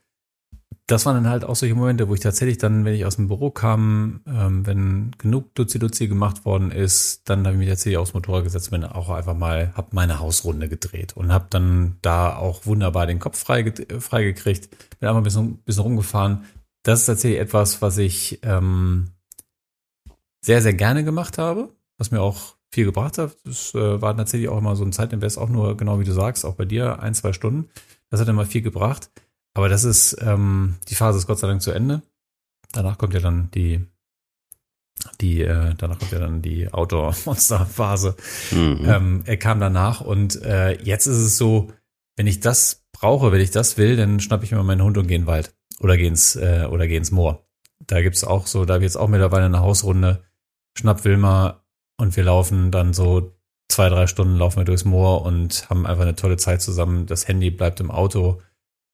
das 0.88 1.04
waren 1.04 1.16
dann 1.16 1.28
halt 1.28 1.44
auch 1.44 1.54
solche 1.54 1.74
Momente, 1.74 2.08
wo 2.08 2.14
ich 2.14 2.20
tatsächlich 2.20 2.56
dann, 2.56 2.86
wenn 2.86 2.94
ich 2.94 3.04
aus 3.04 3.16
dem 3.16 3.28
Büro 3.28 3.50
kam, 3.50 4.20
ähm, 4.26 4.66
wenn 4.66 5.10
genug 5.18 5.54
Duzi-Duzi 5.54 6.08
gemacht 6.08 6.46
worden 6.46 6.70
ist, 6.70 7.28
dann 7.28 7.40
habe 7.40 7.52
ich 7.52 7.58
mich 7.58 7.68
tatsächlich 7.68 7.98
aufs 7.98 8.14
Motorrad 8.14 8.44
gesetzt, 8.44 8.70
bin 8.70 8.84
auch 8.84 9.10
einfach 9.10 9.36
mal, 9.36 9.72
habe 9.74 9.88
meine 9.92 10.18
Hausrunde 10.18 10.68
gedreht 10.68 11.14
und 11.14 11.30
habe 11.30 11.46
dann 11.50 11.98
da 12.00 12.36
auch 12.36 12.64
wunderbar 12.64 13.06
den 13.06 13.18
Kopf 13.18 13.38
frei, 13.38 13.70
frei 14.00 14.32
bin 14.32 15.08
einfach 15.08 15.16
ein 15.16 15.22
bisschen, 15.22 15.58
bisschen 15.58 15.82
rumgefahren. 15.82 16.44
Das 16.82 17.00
ist 17.00 17.06
tatsächlich 17.06 17.40
etwas, 17.40 17.82
was 17.82 17.98
ich 17.98 18.40
ähm, 18.42 19.10
sehr, 20.40 20.62
sehr 20.62 20.74
gerne 20.74 21.04
gemacht 21.04 21.36
habe, 21.36 21.68
was 21.98 22.10
mir 22.10 22.22
auch 22.22 22.56
viel 22.70 22.86
gebracht 22.86 23.18
hat. 23.18 23.36
Das 23.44 23.74
äh, 23.74 24.00
war 24.00 24.16
tatsächlich 24.16 24.48
auch 24.48 24.58
immer 24.58 24.74
so 24.74 24.84
ein 24.84 24.92
Zeitinvest, 24.92 25.36
auch 25.36 25.50
nur 25.50 25.76
genau 25.76 26.00
wie 26.00 26.04
du 26.04 26.12
sagst, 26.12 26.46
auch 26.46 26.54
bei 26.54 26.64
dir 26.64 27.00
ein, 27.00 27.12
zwei 27.12 27.34
Stunden. 27.34 27.68
Das 28.08 28.20
hat 28.20 28.28
immer 28.28 28.46
viel 28.46 28.62
gebracht. 28.62 29.10
Aber 29.58 29.68
das 29.68 29.82
ist, 29.82 30.16
ähm, 30.20 30.76
die 30.88 30.94
Phase 30.94 31.18
ist 31.18 31.26
Gott 31.26 31.40
sei 31.40 31.48
Dank 31.48 31.60
zu 31.62 31.72
Ende. 31.72 32.02
Danach 32.70 32.96
kommt 32.96 33.12
ja 33.12 33.18
dann 33.18 33.50
die, 33.50 33.84
die, 35.20 35.42
äh, 35.42 35.74
danach 35.76 35.98
kommt 35.98 36.12
ja 36.12 36.20
dann 36.20 36.42
die 36.42 36.72
Outdoor-Monster-Phase. 36.72 38.14
Mhm. 38.52 38.84
Ähm, 38.84 39.22
er 39.24 39.36
kam 39.36 39.58
danach 39.58 40.00
und 40.00 40.40
äh, 40.42 40.80
jetzt 40.80 41.06
ist 41.06 41.16
es 41.16 41.38
so, 41.38 41.72
wenn 42.14 42.28
ich 42.28 42.38
das 42.38 42.84
brauche, 42.92 43.32
wenn 43.32 43.40
ich 43.40 43.50
das 43.50 43.76
will, 43.76 43.96
dann 43.96 44.20
schnappe 44.20 44.44
ich 44.44 44.52
mir 44.52 44.62
meinen 44.62 44.84
Hund 44.84 44.96
und 44.96 45.08
gehe 45.08 45.16
in 45.16 45.22
den 45.22 45.26
Wald 45.26 45.56
oder 45.80 45.96
gehe 45.96 46.06
ins, 46.06 46.36
äh, 46.36 46.68
oder 46.70 46.86
gehe 46.86 46.98
ins 46.98 47.10
Moor. 47.10 47.44
Da 47.84 48.00
gibt's 48.00 48.22
auch 48.22 48.46
so, 48.46 48.64
da 48.64 48.74
habe 48.74 48.84
ich 48.84 48.90
jetzt 48.90 48.96
auch 48.96 49.08
mittlerweile 49.08 49.46
eine 49.46 49.58
Hausrunde, 49.58 50.22
schnapp 50.78 51.04
Wilma 51.04 51.64
und 51.96 52.16
wir 52.16 52.22
laufen 52.22 52.70
dann 52.70 52.92
so 52.92 53.36
zwei, 53.68 53.88
drei 53.88 54.06
Stunden 54.06 54.36
laufen 54.36 54.58
wir 54.58 54.64
durchs 54.64 54.84
Moor 54.84 55.22
und 55.22 55.68
haben 55.68 55.84
einfach 55.84 56.04
eine 56.04 56.14
tolle 56.14 56.36
Zeit 56.36 56.62
zusammen. 56.62 57.06
Das 57.06 57.26
Handy 57.26 57.50
bleibt 57.50 57.80
im 57.80 57.90
Auto 57.90 58.40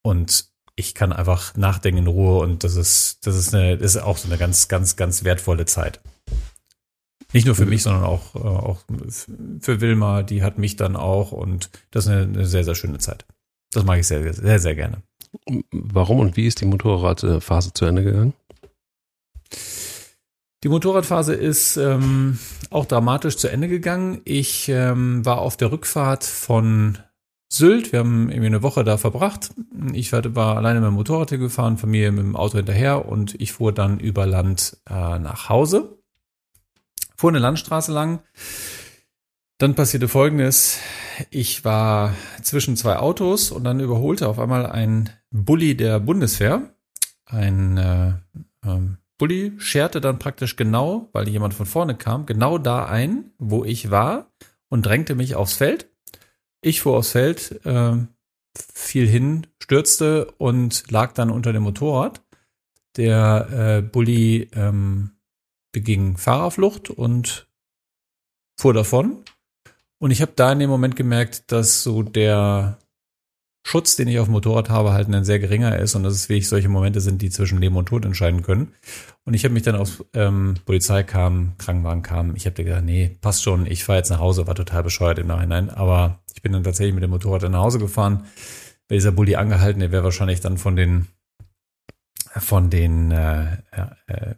und 0.03 0.54
ich 0.77 0.95
kann 0.95 1.13
einfach 1.13 1.57
nachdenken 1.57 1.99
in 1.99 2.07
Ruhe 2.07 2.41
und 2.41 2.65
das 2.65 2.77
ist, 2.77 3.27
das 3.27 3.37
ist 3.37 3.55
eine, 3.55 3.79
das 3.79 3.95
ist 3.95 4.03
auch 4.03 4.17
so 4.17 4.29
eine 4.29 4.39
ganz, 4.39 4.69
ganz, 4.69 4.97
ganz 4.97 5.25
wertvolle 5.25 5.67
Zeit. 5.67 6.01
Nicht 7.33 7.47
nur 7.47 7.55
für 7.55 7.67
mich, 7.67 7.83
sondern 7.83 8.05
auch, 8.05 8.35
äh, 8.35 8.39
auch 8.39 8.81
für 9.61 9.81
Wilma, 9.81 10.23
die 10.23 10.43
hat 10.43 10.59
mich 10.59 10.77
dann 10.77 10.97
auch 10.97 11.33
und 11.33 11.71
das 11.91 12.07
ist 12.07 12.13
eine, 12.13 12.23
eine 12.23 12.47
sehr, 12.47 12.65
sehr 12.65 12.75
schöne 12.75 12.99
Zeit. 12.99 13.25
Das 13.73 13.85
mag 13.85 13.99
ich 13.99 14.07
sehr, 14.07 14.33
sehr, 14.33 14.59
sehr 14.59 14.75
gerne. 14.75 15.03
Warum 15.73 16.21
und 16.21 16.37
wie 16.37 16.47
ist 16.47 16.61
die 16.61 16.65
Motorradphase 16.67 17.73
zu 17.73 17.87
Ende 17.87 18.05
gegangen? 18.05 18.35
Die 20.63 20.69
Motorradphase 20.69 21.35
ist 21.35 21.77
ähm, 21.77 22.39
auch 22.71 22.87
dramatisch 22.87 23.37
zu 23.37 23.49
Ende 23.49 23.69
gegangen. 23.69 24.23
Ich 24.25 24.69
ähm, 24.69 25.25
war 25.25 25.39
auf 25.39 25.57
der 25.57 25.71
Rückfahrt 25.71 26.25
von 26.25 26.99
Sylt. 27.57 27.93
Wir 27.93 28.01
haben 28.01 28.29
irgendwie 28.29 28.47
eine 28.47 28.63
Woche 28.63 28.85
da 28.85 28.97
verbracht. 28.97 29.51
Ich 29.93 30.13
war 30.13 30.57
alleine 30.57 30.81
mit 30.81 30.89
dem 30.89 30.95
Motorrad 30.95 31.31
gefahren, 31.31 31.79
Familie 31.79 32.13
mit 32.13 32.25
dem 32.25 32.37
Auto 32.37 32.57
hinterher 32.57 33.07
und 33.07 33.41
ich 33.41 33.53
fuhr 33.53 33.73
dann 33.73 34.01
über 34.01 34.27
Land 34.27 34.79
äh, 34.89 35.19
nach 35.19 35.49
Hause. 35.49 35.99
Fuhr 37.17 37.31
eine 37.31 37.39
Landstraße 37.39 37.93
lang. 37.93 38.21
Dann 39.59 39.75
passierte 39.75 40.09
Folgendes. 40.09 40.81
Ich 41.31 41.65
war 41.65 42.13
zwischen 42.43 42.77
zwei 42.77 42.97
Autos 42.97 43.53
und 43.53 43.65
dann 43.65 43.79
überholte 43.79 44.29
auf 44.29 44.39
einmal 44.39 44.67
ein 44.67 45.11
Bulli 45.31 45.77
der 45.77 46.01
Bundeswehr. 46.01 46.75
Ein 47.25 47.77
äh, 47.77 48.13
ähm, 48.67 48.99
Bulli 49.17 49.53
scherte 49.59 50.01
dann 50.01 50.19
praktisch 50.19 50.57
genau, 50.57 51.09
weil 51.13 51.29
jemand 51.29 51.55
von 51.55 51.67
vorne 51.67 51.95
kam, 51.95 52.27
genau 52.27 52.59
da 52.59 52.87
ein, 52.87 53.31
wo 53.39 53.65
ich 53.65 53.93
war 53.93 54.33
und 54.69 54.85
drängte 54.85 55.15
mich 55.15 55.37
aufs 55.37 55.55
Feld. 55.55 55.94
Ich 56.65 56.81
fuhr 56.81 56.97
aufs 56.97 57.11
Feld, 57.11 57.61
äh, 57.67 57.97
fiel 58.57 59.07
hin, 59.07 59.47
stürzte 59.63 60.33
und 60.39 60.91
lag 60.91 61.13
dann 61.13 61.31
unter 61.31 61.53
dem 61.53 61.65
Motorrad. 61.65 62.23
Der 62.97 63.49
äh, 63.51 63.83
Bulli 63.83 64.49
ähm, 64.55 65.11
beging 65.73 66.17
Fahrerflucht 66.17 66.89
und 66.89 67.47
fuhr 68.59 68.73
davon. 68.73 69.25
Und 69.99 70.11
ich 70.11 70.23
habe 70.23 70.33
da 70.37 70.53
in 70.53 70.59
dem 70.61 70.71
Moment 70.71 70.97
gemerkt, 70.97 71.53
dass 71.53 71.83
so 71.83 72.03
der 72.03 72.79
Schutz, 73.67 73.97
den 73.97 74.09
ich 74.09 74.19
auf 74.19 74.27
dem 74.27 74.33
Motorrad 74.33 74.69
habe, 74.69 74.93
halt 74.93 75.09
ein 75.09 75.25
sehr 75.25 75.39
geringer 75.39 75.79
ist 75.79 75.95
und 75.95 76.03
dass 76.03 76.13
es 76.13 76.29
wirklich 76.29 76.49
solche 76.49 76.69
Momente 76.69 77.01
sind, 77.01 77.23
die 77.23 77.31
zwischen 77.31 77.59
Leben 77.59 77.77
und 77.77 77.87
Tod 77.87 78.05
entscheiden 78.05 78.43
können. 78.43 78.75
Und 79.25 79.33
ich 79.33 79.43
habe 79.45 79.55
mich 79.55 79.63
dann 79.63 79.75
aus 79.75 80.05
ähm, 80.13 80.57
Polizei 80.67 81.03
kam, 81.03 81.55
Krankenwagen 81.57 82.03
kam, 82.03 82.37
ich 82.37 82.45
habe 82.45 82.63
gedacht, 82.63 82.85
nee, 82.85 83.17
passt 83.23 83.43
schon, 83.43 83.65
ich 83.65 83.83
fahre 83.83 83.99
jetzt 83.99 84.11
nach 84.11 84.19
Hause, 84.19 84.47
war 84.47 84.55
total 84.55 84.83
bescheuert 84.83 85.19
im 85.19 85.29
Nachhinein, 85.29 85.71
aber 85.71 86.21
ich 86.35 86.43
bin 86.43 86.53
dann 86.53 86.63
tatsächlich 86.63 86.95
mit 86.95 87.03
dem 87.03 87.11
Motorrad 87.11 87.43
dann 87.43 87.53
nach 87.53 87.63
Hause 87.63 87.79
gefahren. 87.79 88.27
Wäre 88.87 88.99
dieser 88.99 89.13
Bulli 89.13 89.37
angehalten, 89.37 89.81
der 89.81 89.93
wäre 89.93 90.05
wahrscheinlich 90.05 90.41
dann 90.41 90.59
von 90.59 90.77
den 90.77 91.07
von 92.37 92.69
den 92.69 93.13
äh, 93.13 93.59
äh, 94.07 94.35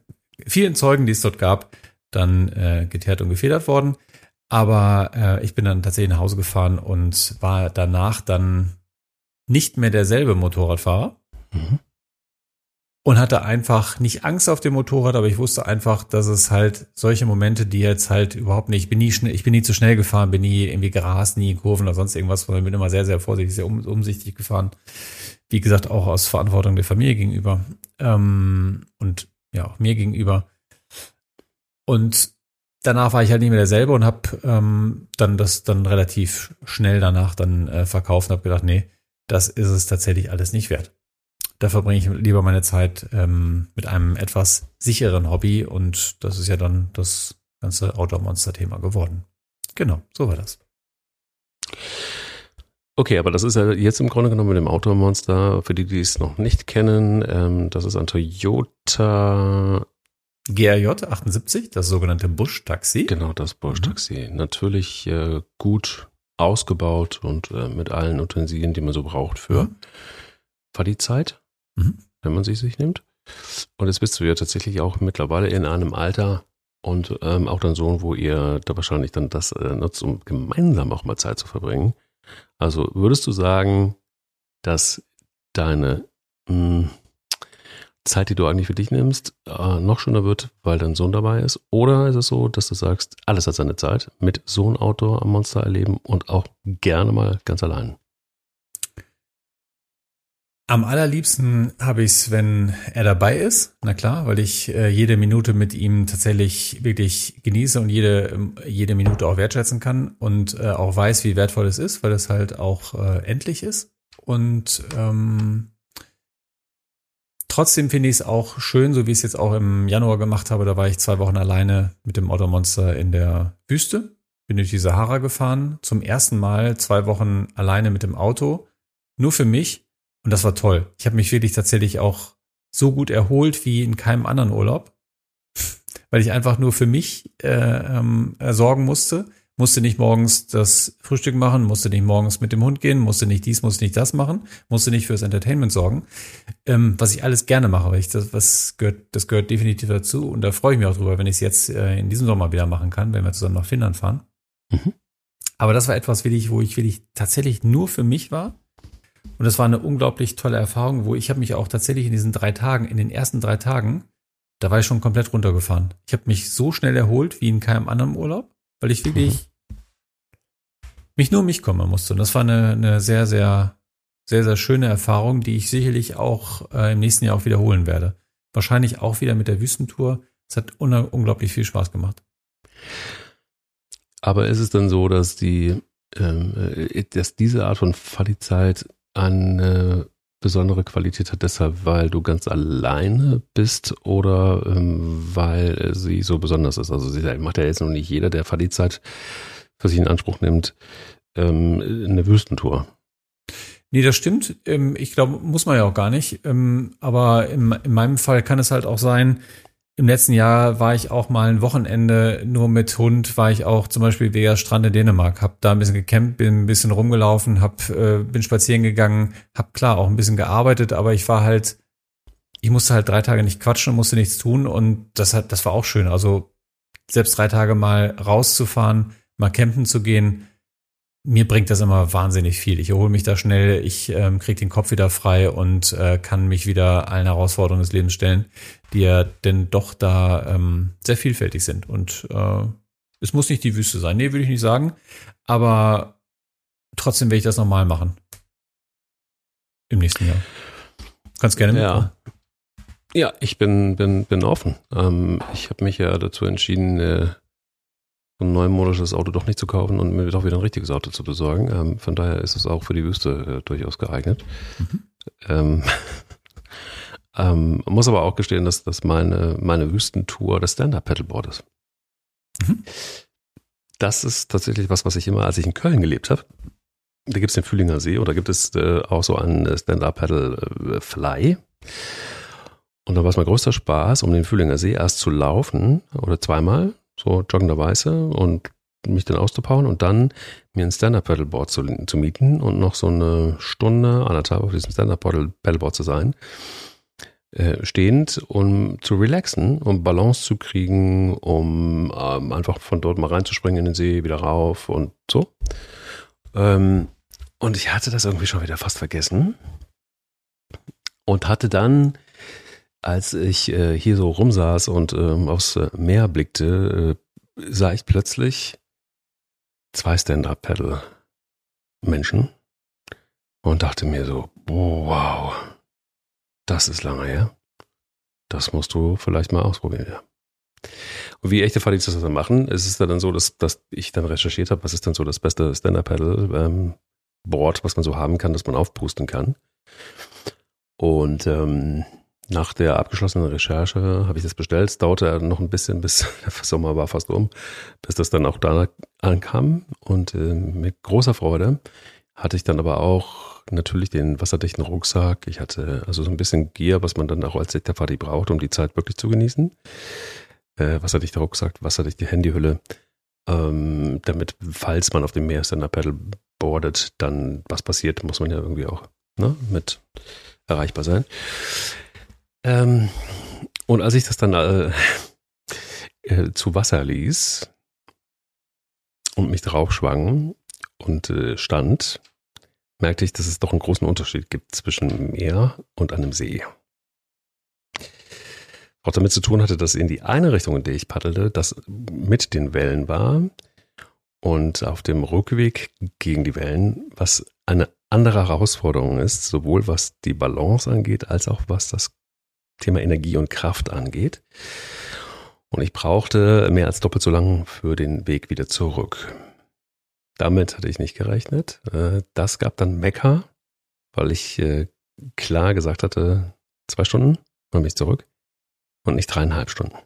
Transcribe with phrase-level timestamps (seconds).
[0.47, 1.77] vielen Zeugen, die es dort gab,
[2.11, 3.97] dann äh, geteert und gefedert worden.
[4.49, 8.75] Aber äh, ich bin dann tatsächlich nach Hause gefahren und war danach dann
[9.47, 11.17] nicht mehr derselbe Motorradfahrer.
[11.53, 11.79] Mhm.
[13.05, 16.89] Und hatte einfach nicht Angst auf dem Motorrad, aber ich wusste einfach, dass es halt
[16.97, 19.75] solche Momente, die jetzt halt überhaupt nicht, ich bin nie schnell, ich bin nie zu
[19.75, 22.91] schnell gefahren, bin nie irgendwie gerast, nie in Kurven oder sonst irgendwas, sondern bin immer
[22.91, 24.73] sehr, sehr vorsichtig, sehr um, umsichtig gefahren.
[25.49, 27.65] Wie gesagt, auch aus Verantwortung der Familie gegenüber.
[28.01, 30.49] Ähm, und ja, auch mir gegenüber.
[31.85, 32.33] Und
[32.83, 36.99] danach war ich halt nicht mehr derselbe und habe ähm, dann das dann relativ schnell
[36.99, 38.91] danach dann äh, verkauft und habe gedacht, nee,
[39.27, 40.93] das ist es tatsächlich alles nicht wert.
[41.59, 46.49] Da verbringe ich lieber meine Zeit ähm, mit einem etwas sicheren Hobby und das ist
[46.49, 49.25] ja dann das ganze Outdoor-Monster-Thema geworden.
[49.75, 50.59] Genau, so war das.
[52.95, 56.01] Okay, aber das ist ja jetzt im Grunde genommen mit dem Outdoor-Monster, für die, die
[56.01, 59.87] es noch nicht kennen, ähm, das ist ein Toyota
[60.49, 63.05] GRJ 78, das sogenannte Busch-Taxi.
[63.05, 64.29] Genau, das Busch-Taxi.
[64.31, 64.37] Mhm.
[64.37, 69.77] Natürlich äh, gut ausgebaut und äh, mit allen Utensilien, die man so braucht für mhm.
[70.75, 71.41] Fahrzeit,
[71.77, 71.99] mhm.
[72.23, 73.03] wenn man sie sich nimmt.
[73.77, 76.45] Und jetzt bist du ja tatsächlich auch mittlerweile in einem Alter
[76.83, 80.93] und ähm, auch dein Sohn, wo ihr da wahrscheinlich dann das äh, nutzt, um gemeinsam
[80.93, 81.95] auch mal Zeit zu verbringen.
[82.59, 83.97] Also würdest du sagen,
[84.63, 85.03] dass
[85.53, 86.09] deine
[86.49, 86.91] mh, hm,
[88.07, 91.41] Zeit, die du eigentlich für dich nimmst, äh, noch schöner wird, weil dein Sohn dabei
[91.41, 91.61] ist?
[91.71, 95.31] Oder ist es so, dass du sagst, alles hat seine Zeit, mit Sohn Outdoor am
[95.31, 97.97] Monster erleben und auch gerne mal ganz allein?
[100.69, 105.17] Am allerliebsten habe ich es, wenn er dabei ist, na klar, weil ich äh, jede
[105.17, 110.71] Minute mit ihm tatsächlich wirklich genieße und jede, jede Minute auch wertschätzen kann und äh,
[110.71, 113.93] auch weiß, wie wertvoll es ist, weil es halt auch äh, endlich ist.
[114.21, 115.71] Und ähm,
[117.57, 120.51] Trotzdem finde ich es auch schön, so wie ich es jetzt auch im Januar gemacht
[120.51, 120.67] habe.
[120.67, 124.15] Da war ich zwei Wochen alleine mit dem Automonster in der Wüste.
[124.47, 125.79] Bin durch die Sahara gefahren.
[125.81, 128.69] Zum ersten Mal zwei Wochen alleine mit dem Auto.
[129.17, 129.89] Nur für mich.
[130.23, 130.93] Und das war toll.
[130.99, 132.37] Ich habe mich wirklich tatsächlich auch
[132.73, 134.95] so gut erholt wie in keinem anderen Urlaub.
[136.11, 141.35] Weil ich einfach nur für mich äh, ähm, sorgen musste musste nicht morgens das Frühstück
[141.35, 144.43] machen, musste nicht morgens mit dem Hund gehen, musste nicht dies, musste nicht das machen,
[144.69, 146.07] musste nicht fürs Entertainment sorgen,
[146.67, 150.29] ähm, was ich alles gerne mache, weil ich das, was gehört, das gehört definitiv dazu
[150.29, 152.53] und da freue ich mich auch drüber, wenn ich es jetzt äh, in diesem Sommer
[152.53, 154.23] wieder machen kann, wenn wir zusammen nach Finnland fahren.
[154.71, 154.93] Mhm.
[155.59, 158.61] Aber das war etwas, wirklich, wo ich wirklich tatsächlich nur für mich war.
[159.39, 162.33] Und das war eine unglaublich tolle Erfahrung, wo ich habe mich auch tatsächlich in diesen
[162.33, 164.05] drei Tagen, in den ersten drei Tagen,
[164.61, 165.95] da war ich schon komplett runtergefahren.
[166.07, 169.49] Ich habe mich so schnell erholt wie in keinem anderen Urlaub weil ich wirklich
[171.17, 172.13] mich nur um mich kümmern musste.
[172.13, 173.79] Und das war eine, eine sehr, sehr,
[174.29, 178.17] sehr, sehr schöne Erfahrung, die ich sicherlich auch äh, im nächsten Jahr auch wiederholen werde.
[178.53, 180.23] Wahrscheinlich auch wieder mit der Wüstentour.
[180.49, 182.23] Es hat un unglaublich viel Spaß gemacht.
[184.21, 185.83] Aber ist es dann so, dass die,
[186.17, 190.09] ähm, äh, dass diese Art von Fallizeit eine
[190.47, 196.79] besondere Qualität hat, deshalb, weil du ganz alleine bist oder ähm, weil sie so besonders
[196.79, 196.93] ist.
[196.93, 199.01] Also sie macht ja jetzt noch nicht jeder, der Fadi-Zeit
[199.77, 200.77] für sich in Anspruch nimmt,
[201.37, 202.87] ähm, eine Wüstentour.
[203.91, 204.55] Nee, das stimmt.
[204.67, 206.47] Ähm, ich glaube, muss man ja auch gar nicht.
[206.47, 209.41] Ähm, aber in, in meinem Fall kann es halt auch sein,
[209.99, 213.89] im letzten Jahr war ich auch mal ein Wochenende nur mit Hund, war ich auch
[213.89, 217.63] zum Beispiel Vega Strand in Dänemark, hab da ein bisschen gecampt, bin ein bisschen rumgelaufen,
[217.63, 221.79] hab, äh, bin spazieren gegangen, hab klar auch ein bisschen gearbeitet, aber ich war halt,
[222.61, 225.73] ich musste halt drei Tage nicht quatschen, musste nichts tun und das hat, das war
[225.73, 226.09] auch schön.
[226.09, 226.53] Also
[227.11, 230.47] selbst drei Tage mal rauszufahren, mal campen zu gehen,
[231.27, 232.79] mir bringt das immer wahnsinnig viel.
[232.79, 236.47] Ich erhole mich da schnell, ich ähm, kriege den Kopf wieder frei und äh, kann
[236.47, 238.47] mich wieder allen Herausforderungen des Lebens stellen,
[238.93, 241.89] die ja denn doch da ähm, sehr vielfältig sind.
[241.89, 242.65] Und äh,
[243.21, 244.17] es muss nicht die Wüste sein.
[244.17, 244.93] Nee, würde ich nicht sagen.
[245.47, 246.21] Aber
[246.95, 248.17] trotzdem werde ich das nochmal machen.
[249.89, 250.43] Im nächsten Jahr.
[251.41, 252.11] Kannst gerne mitmachen.
[252.25, 252.33] Ja.
[253.15, 254.77] Ja, ich bin, bin, bin offen.
[254.95, 257.29] Ähm, ich habe mich ja dazu entschieden, äh,
[258.39, 261.25] ein neumodisches Auto doch nicht zu kaufen und mir doch wieder ein richtiges Auto zu
[261.25, 261.71] besorgen.
[261.71, 264.45] Ähm, von daher ist es auch für die Wüste äh, durchaus geeignet.
[264.79, 265.03] Mhm.
[265.49, 265.83] Ähm,
[267.37, 271.65] ähm, muss aber auch gestehen, dass, dass meine, meine Wüstentour das Stand-Up-Pedalboard ist.
[272.67, 272.85] Mhm.
[273.99, 276.45] Das ist tatsächlich was, was ich immer, als ich in Köln gelebt habe,
[277.25, 281.51] da gibt es den Fühlinger See und da gibt es äh, auch so einen Stand-Up-Pedal-Fly.
[281.53, 281.57] Äh,
[283.09, 286.41] und dann war es mein größter Spaß, um den Fühlinger See erst zu laufen oder
[286.41, 288.71] zweimal so joggenderweise und
[289.07, 290.33] mich dann auszupauen und dann
[290.75, 295.95] mir ein Stand-Up-Paddleboard zu, zu mieten und noch so eine Stunde, anderthalb auf diesem Stand-Up-Paddleboard
[295.95, 296.35] zu sein,
[297.53, 303.29] äh, stehend, um zu relaxen, um Balance zu kriegen, um ähm, einfach von dort mal
[303.29, 305.53] reinzuspringen in den See, wieder rauf und so.
[306.55, 307.09] Ähm,
[307.59, 309.55] und ich hatte das irgendwie schon wieder fast vergessen
[311.25, 312.19] und hatte dann
[313.07, 317.17] als ich äh, hier so rumsaß und ähm, aufs äh, Meer blickte,
[317.57, 318.81] äh, sah ich plötzlich
[319.93, 322.49] zwei Stand-Up-Paddle-Menschen
[323.63, 325.55] und dachte mir so, wow,
[326.67, 327.57] das ist lange her.
[328.49, 330.21] Das musst du vielleicht mal ausprobieren, ja.
[331.43, 334.25] Und wie echte Fadis das dann machen, ist es dann so, dass, dass ich dann
[334.25, 338.53] recherchiert habe, was ist dann so das beste Stand-Up-Paddle-Board, ähm, was man so haben kann,
[338.53, 339.55] dass man aufpusten kann.
[340.97, 342.05] Und ähm,
[342.49, 344.91] nach der abgeschlossenen Recherche habe ich das bestellt.
[344.91, 347.51] Es dauerte noch ein bisschen, bis der Sommer war fast um,
[348.03, 348.89] bis das dann auch da
[349.21, 349.85] ankam.
[350.01, 351.81] Und äh, mit großer Freude
[352.35, 355.47] hatte ich dann aber auch natürlich den wasserdichten Rucksack.
[355.47, 358.61] Ich hatte also so ein bisschen Gear, was man dann auch als Sektorfahrt braucht, um
[358.61, 359.73] die Zeit wirklich zu genießen.
[360.77, 362.81] Äh, wasserdichter Rucksack, wasserdichte Handyhülle,
[363.49, 366.15] ähm, damit, falls man auf dem Meer stand Paddle
[366.59, 369.03] boardet, dann was passiert, muss man ja irgendwie auch
[369.39, 370.01] ne, mit
[370.67, 371.25] erreichbar sein.
[372.67, 373.09] Ähm,
[373.87, 374.91] und als ich das dann äh,
[376.23, 377.71] äh, zu Wasser ließ
[379.37, 380.57] und mich drauf schwang
[380.99, 382.21] und äh, stand,
[383.01, 386.65] merkte ich, dass es doch einen großen Unterschied gibt zwischen Meer und einem See.
[389.05, 391.77] Auch damit zu tun hatte, dass in die eine Richtung, in der ich paddelte, das
[391.87, 393.49] mit den Wellen war
[394.41, 400.35] und auf dem Rückweg gegen die Wellen, was eine andere Herausforderung ist, sowohl was die
[400.35, 402.11] Balance angeht, als auch was das
[402.79, 404.43] Thema Energie und Kraft angeht.
[405.69, 409.35] Und ich brauchte mehr als doppelt so lang für den Weg wieder zurück.
[410.39, 411.81] Damit hatte ich nicht gerechnet.
[411.93, 413.45] Äh, das gab dann Mecker,
[414.13, 414.87] weil ich äh,
[415.37, 416.55] klar gesagt hatte,
[416.89, 417.39] zwei Stunden,
[417.71, 418.27] dann ich zurück
[419.05, 419.97] und nicht dreieinhalb Stunden.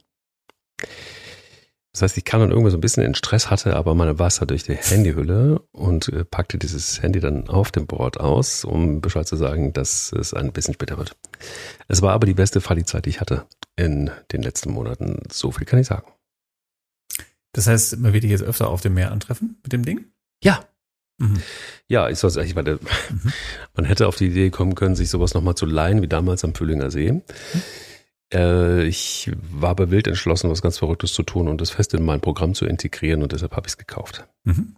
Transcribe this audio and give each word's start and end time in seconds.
Das 1.93 2.03
heißt, 2.03 2.17
ich 2.17 2.25
kam 2.25 2.41
dann 2.41 2.51
irgendwie 2.51 2.71
so 2.71 2.77
ein 2.77 2.81
bisschen 2.81 3.03
in 3.03 3.17
Stress, 3.17 3.51
hatte 3.51 3.75
aber 3.75 3.95
meine 3.97 4.19
Wasser 4.21 4.47
durch 4.47 4.63
die 4.63 4.77
Handyhülle 4.77 5.61
und 5.73 6.09
äh, 6.09 6.25
packte 6.25 6.57
dieses 6.57 7.03
Handy 7.03 7.19
dann 7.19 7.49
auf 7.49 7.73
dem 7.73 7.87
Board 7.87 8.21
aus, 8.21 8.65
um 8.65 9.01
Bescheid 9.01 9.27
zu 9.27 9.37
sagen, 9.37 9.73
dass 9.73 10.13
es 10.13 10.33
ein 10.33 10.53
bisschen 10.53 10.75
später 10.75 10.99
wird. 10.99 11.17
Es 11.89 12.01
war 12.01 12.13
aber 12.13 12.27
die 12.27 12.35
beste 12.35 12.61
Fallizeit, 12.61 13.07
die 13.07 13.11
ich 13.11 13.21
hatte 13.21 13.47
in 13.75 14.11
den 14.31 14.43
letzten 14.43 14.71
Monaten. 14.71 15.21
So 15.33 15.51
viel 15.51 15.67
kann 15.67 15.81
ich 15.81 15.89
sagen. 15.89 16.13
Das 17.53 17.67
heißt, 17.67 17.99
man 17.99 18.13
wird 18.13 18.23
dich 18.23 18.31
jetzt 18.31 18.45
öfter 18.45 18.69
auf 18.69 18.83
dem 18.83 18.95
Meer 18.95 19.11
antreffen 19.11 19.59
mit 19.65 19.73
dem 19.73 19.85
Ding? 19.85 20.05
Ja. 20.45 20.65
Mhm. 21.19 21.43
Ja, 21.89 22.09
ich, 22.09 22.19
soll, 22.19 22.31
ich 22.45 22.55
meine, 22.55 22.75
mhm. 22.75 23.33
man 23.75 23.85
hätte 23.85 24.07
auf 24.07 24.15
die 24.15 24.27
Idee 24.27 24.51
kommen 24.51 24.77
können, 24.77 24.95
sich 24.95 25.11
sowas 25.11 25.35
nochmal 25.35 25.57
zu 25.57 25.67
leihen, 25.67 26.03
wie 26.03 26.09
damals 26.09 26.45
am 26.45 26.55
Fühlinger 26.55 26.93
See. 26.93 27.11
Mhm. 27.11 27.23
Äh, 28.33 28.87
ich 28.87 29.31
war 29.51 29.71
aber 29.71 29.91
wild 29.91 30.07
entschlossen, 30.07 30.51
was 30.51 30.63
ganz 30.63 30.79
Verrücktes 30.79 31.13
zu 31.13 31.23
tun 31.23 31.49
und 31.49 31.61
das 31.61 31.71
fest 31.71 31.95
in 31.95 32.05
mein 32.05 32.21
Programm 32.21 32.55
zu 32.55 32.67
integrieren 32.67 33.23
und 33.23 33.33
deshalb 33.33 33.57
habe 33.57 33.67
ich 33.67 33.73
es 33.73 33.79
gekauft. 33.79 34.27
Mhm. 34.45 34.77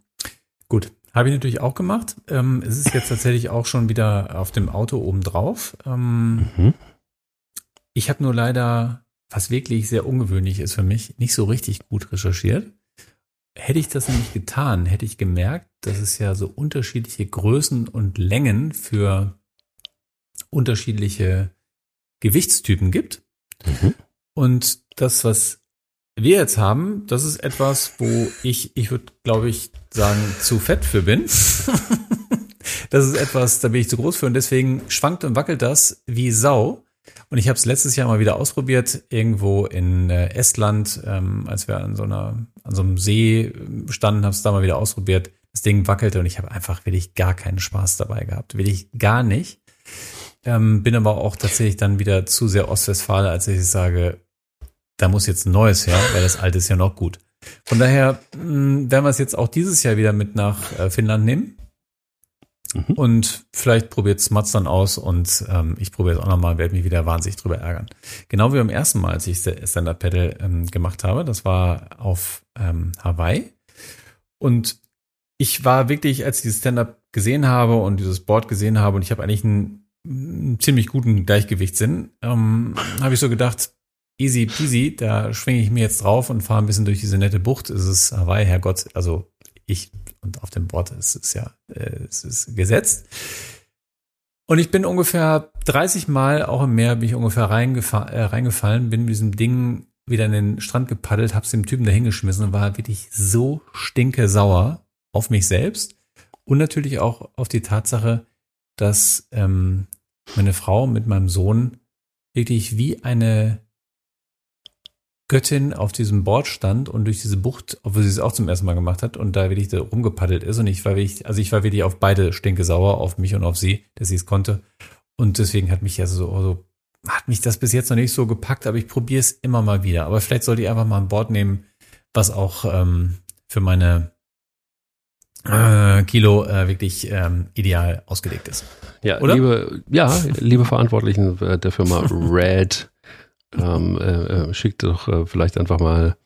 Gut, 0.69 0.91
habe 1.13 1.29
ich 1.29 1.35
natürlich 1.35 1.61
auch 1.61 1.75
gemacht. 1.75 2.17
Ähm, 2.29 2.63
es 2.67 2.79
ist 2.79 2.95
jetzt 2.95 3.09
tatsächlich 3.09 3.51
auch 3.51 3.67
schon 3.67 3.89
wieder 3.89 4.39
auf 4.39 4.51
dem 4.51 4.69
Auto 4.69 4.99
oben 4.99 5.21
drauf. 5.21 5.77
Ähm, 5.85 6.49
mhm. 6.57 6.75
Ich 7.93 8.09
habe 8.09 8.23
nur 8.23 8.35
leider, 8.35 9.05
was 9.29 9.51
wirklich 9.51 9.89
sehr 9.89 10.07
ungewöhnlich 10.07 10.61
ist 10.61 10.75
für 10.75 10.83
mich, 10.83 11.19
nicht 11.19 11.35
so 11.35 11.45
richtig 11.45 11.89
gut 11.89 12.11
recherchiert. 12.13 12.73
Hätte 13.55 13.79
ich 13.79 13.89
das 13.89 14.09
nämlich 14.09 14.33
getan, 14.33 14.87
hätte 14.87 15.05
ich 15.05 15.19
gemerkt, 15.19 15.69
dass 15.83 15.99
es 15.99 16.19
ja 16.19 16.35
so 16.35 16.47
unterschiedliche 16.47 17.27
Größen 17.27 17.87
und 17.87 18.17
Längen 18.17 18.73
für 18.73 19.39
unterschiedliche 20.49 21.51
Gewichtstypen 22.21 22.91
gibt. 22.91 23.22
Mhm. 23.67 23.95
Und 24.35 24.79
das, 25.01 25.25
was 25.25 25.61
wir 26.17 26.37
jetzt 26.37 26.59
haben, 26.59 27.05
das 27.07 27.25
ist 27.25 27.43
etwas, 27.43 27.95
wo 27.99 28.31
ich, 28.43 28.77
ich 28.77 28.91
würde, 28.91 29.07
glaube 29.23 29.49
ich, 29.49 29.73
sagen, 29.93 30.21
zu 30.41 30.59
fett 30.59 30.85
für 30.85 31.03
bin. 31.03 31.23
das 32.91 33.07
ist 33.07 33.17
etwas, 33.17 33.61
da 33.61 33.69
bin 33.69 33.81
ich 33.81 33.89
zu 33.89 33.97
groß 33.97 34.17
für 34.17 34.27
und 34.27 34.35
deswegen 34.35 34.83
schwankt 34.89 35.25
und 35.25 35.37
wackelt 35.37 35.63
das 35.63 36.03
wie 36.07 36.31
Sau. 36.31 36.85
Und 37.31 37.39
ich 37.39 37.49
habe 37.49 37.57
es 37.57 37.65
letztes 37.65 37.97
Jahr 37.97 38.09
mal 38.09 38.21
wieder 38.21 38.37
ausprobiert, 38.37 39.05
irgendwo 39.09 39.67
in 39.67 40.11
äh, 40.11 40.35
Estland, 40.35 41.01
ähm, 41.05 41.49
als 41.49 41.67
wir 41.67 41.79
an 41.79 41.97
so 41.97 42.03
einer, 42.03 42.47
an 42.63 42.75
so 42.75 42.83
einem 42.83 42.99
See 42.99 43.53
standen, 43.89 44.25
habe 44.25 44.35
es 44.35 44.43
da 44.43 44.53
mal 44.53 44.63
wieder 44.63 44.77
ausprobiert. 44.77 45.31
Das 45.53 45.63
Ding 45.63 45.87
wackelte 45.87 46.21
und 46.21 46.27
ich 46.27 46.39
habe 46.39 46.51
einfach 46.51 46.87
wirklich 46.87 47.15
gar 47.15 47.35
keinen 47.35 47.59
Spaß 47.59 47.97
dabei 47.97 48.25
gehabt. 48.25 48.57
Will 48.57 48.69
ich 48.69 48.91
gar 48.93 49.23
nicht. 49.23 49.62
Ähm, 50.45 50.83
bin 50.83 50.95
aber 50.95 51.19
auch 51.19 51.37
tatsächlich 51.37 51.77
dann 51.77 51.99
wieder 51.99 52.27
zu 52.27 52.49
sehr 52.49 52.69
Ostwestfale, 52.69 53.31
als 53.31 53.47
ich 53.49 53.65
sage, 53.67 54.21
da 54.97 55.09
muss 55.09 55.27
jetzt 55.27 55.47
ein 55.47 55.53
neues 55.53 55.87
her, 55.87 55.99
weil 56.13 56.23
das 56.23 56.39
alte 56.39 56.59
ist 56.59 56.69
ja 56.69 56.77
noch 56.77 56.97
gut. 56.97 57.19
Von 57.65 57.79
daher 57.79 58.21
mh, 58.37 58.43
hm, 58.43 58.91
werden 58.91 59.05
wir 59.05 59.11
es 59.11 59.19
jetzt 59.19 59.37
auch 59.37 59.49
dieses 59.49 59.83
Jahr 59.83 59.97
wieder 59.97 60.13
mit 60.13 60.35
nach 60.35 60.79
äh, 60.79 60.91
Finnland 60.91 61.25
nehmen. 61.25 61.57
Mhm. 62.75 62.95
Und 62.95 63.45
vielleicht 63.53 63.91
probiert 63.91 64.21
Smatz 64.21 64.53
dann 64.53 64.67
aus 64.67 64.99
und 64.99 65.45
ähm, 65.49 65.77
ich 65.79 65.93
probiere 65.93 66.17
es 66.17 66.23
auch 66.23 66.29
nochmal, 66.29 66.59
werde 66.59 66.75
mich 66.75 66.85
wieder 66.85 67.07
wahnsinnig 67.07 67.37
drüber 67.37 67.59
ärgern. 67.59 67.87
Genau 68.29 68.53
wie 68.53 68.59
beim 68.59 68.71
ersten 68.71 69.01
Mal, 69.01 69.13
als 69.13 69.27
ich 69.27 69.39
Stand-Up-Paddle 69.39 70.39
ähm, 70.41 70.67
gemacht 70.67 71.05
habe. 71.05 71.25
Das 71.25 71.45
war 71.45 71.89
auf 71.99 72.43
ähm, 72.59 72.93
Hawaii. 73.03 73.53
Und 74.39 74.81
ich 75.39 75.65
war 75.65 75.89
wirklich, 75.89 76.25
als 76.25 76.39
ich 76.39 76.43
dieses 76.43 76.61
Stand-Up 76.61 77.01
gesehen 77.13 77.47
habe 77.47 77.77
und 77.77 77.99
dieses 77.99 78.21
Board 78.21 78.49
gesehen 78.49 78.79
habe 78.79 78.97
und 78.97 79.03
ich 79.03 79.11
habe 79.11 79.23
eigentlich 79.23 79.45
einen, 79.45 79.82
einen 80.07 80.59
ziemlich 80.61 80.89
guten 80.89 81.27
Gleichgewichtssinn, 81.27 82.11
ähm, 82.23 82.75
habe 83.01 83.15
ich 83.15 83.21
so 83.21 83.29
gedacht, 83.29 83.73
easy 84.19 84.47
peasy, 84.47 84.97
da 84.97 85.33
schwinge 85.33 85.61
ich 85.61 85.71
mir 85.71 85.81
jetzt 85.81 86.03
drauf 86.03 86.31
und 86.31 86.43
fahre 86.43 86.63
ein 86.63 86.67
bisschen 86.67 86.85
durch 86.85 87.01
diese 87.01 87.19
nette 87.19 87.41
Bucht. 87.41 87.71
Es 87.71 87.87
ist 87.87 88.13
Hawaii, 88.13 88.45
Herrgott, 88.45 88.87
also 88.95 89.33
ich 89.67 89.93
und 90.21 90.43
auf 90.43 90.51
dem 90.51 90.69
Board 90.69 90.91
ist 90.93 91.17
es 91.17 91.35
ja, 91.35 91.55
äh, 91.69 92.05
es 92.09 92.25
ist 92.25 92.57
gesetzt. 92.57 93.07
Und 94.47 94.59
ich 94.59 94.71
bin 94.71 94.85
ungefähr 94.85 95.51
30 95.65 96.09
Mal 96.09 96.45
auch 96.45 96.63
im 96.65 96.75
Meer 96.75 96.97
bin 96.97 97.09
ich 97.09 97.15
ungefähr 97.15 97.45
reingefa 97.45 98.05
äh, 98.05 98.25
reingefallen, 98.25 98.91
bin 98.91 99.03
mit 99.03 99.11
diesem 99.11 99.37
Ding 99.37 99.87
wieder 100.07 100.27
in 100.27 100.33
den 100.33 100.61
Strand 100.61 100.89
gepaddelt, 100.89 101.35
hab's 101.35 101.51
dem 101.51 101.67
Typen 101.67 101.85
da 101.85 101.93
hingeschmissen 101.93 102.47
und 102.47 102.53
war 102.53 102.77
wirklich 102.77 103.09
so 103.13 103.63
stinke 103.73 104.29
sauer 104.29 104.85
auf 105.13 105.31
mich 105.31 105.47
selbst 105.47 105.97
und 106.45 106.59
natürlich 106.59 106.99
auch 106.99 107.31
auf 107.37 107.49
die 107.49 107.63
Tatsache, 107.63 108.27
dass 108.77 109.29
ähm, 109.31 109.87
meine 110.37 110.53
Frau 110.53 110.87
mit 110.87 111.07
meinem 111.07 111.29
Sohn 111.29 111.79
wirklich 112.35 112.77
wie 112.77 113.03
eine 113.05 113.61
Göttin 115.29 115.73
auf 115.73 115.93
diesem 115.93 116.25
Board 116.25 116.47
stand 116.47 116.89
und 116.89 117.05
durch 117.07 117.23
diese 117.23 117.37
Bucht, 117.37 117.79
obwohl 117.83 118.03
sie 118.03 118.09
es 118.09 118.19
auch 118.19 118.33
zum 118.33 118.49
ersten 118.49 118.67
Mal 118.67 118.75
gemacht 118.75 119.03
hat 119.03 119.17
und 119.17 119.35
da 119.35 119.49
wirklich 119.49 119.69
da 119.69 119.81
rumgepaddelt 119.81 120.43
ist 120.45 120.59
und 120.59 120.67
ich 120.67 120.85
war 120.85 120.97
wirklich, 120.97 121.27
also 121.27 121.41
ich 121.41 121.53
war 121.53 121.63
wirklich 121.63 121.85
auf 121.85 121.99
beide 121.99 122.33
stinke 122.33 122.65
sauer, 122.65 122.99
auf 122.99 123.19
mich 123.19 123.35
und 123.35 123.45
auf 123.45 123.57
sie, 123.57 123.85
dass 123.95 124.09
sie 124.09 124.17
es 124.17 124.27
konnte 124.27 124.63
und 125.17 125.39
deswegen 125.39 125.71
hat 125.71 125.83
mich 125.83 125.97
ja 125.97 126.07
so, 126.07 126.27
so 126.27 126.65
hat 127.07 127.29
mich 127.29 127.41
das 127.41 127.59
bis 127.59 127.73
jetzt 127.73 127.91
noch 127.91 127.97
nicht 127.97 128.13
so 128.13 128.27
gepackt, 128.27 128.67
aber 128.67 128.79
ich 128.79 128.89
probiere 128.89 129.21
es 129.21 129.33
immer 129.33 129.63
mal 129.63 129.83
wieder. 129.83 130.07
Aber 130.07 130.21
vielleicht 130.21 130.45
sollte 130.45 130.63
ich 130.63 130.69
einfach 130.69 130.87
mal 130.87 130.99
ein 130.99 131.09
Board 131.09 131.31
nehmen, 131.31 131.65
was 132.15 132.31
auch 132.31 132.65
ähm, 132.65 133.19
für 133.49 133.61
meine 133.61 134.13
äh, 135.45 136.03
Kilo 136.05 136.45
äh, 136.45 136.69
wirklich 136.69 137.11
ähm, 137.11 137.49
ideal 137.55 138.03
ausgelegt 138.07 138.49
ist. 138.49 138.65
Ja, 139.03 139.21
Oder? 139.21 139.35
liebe, 139.35 139.83
ja, 139.91 140.15
liebe 140.39 140.65
Verantwortlichen 140.65 141.39
der 141.39 141.73
Firma 141.73 142.05
Red 142.09 142.91
ähm, 143.59 143.99
äh, 143.99 144.05
äh, 144.05 144.55
schickt 144.55 144.83
doch 144.83 145.09
äh, 145.09 145.27
vielleicht 145.27 145.59
einfach 145.59 145.79
mal 145.79 146.17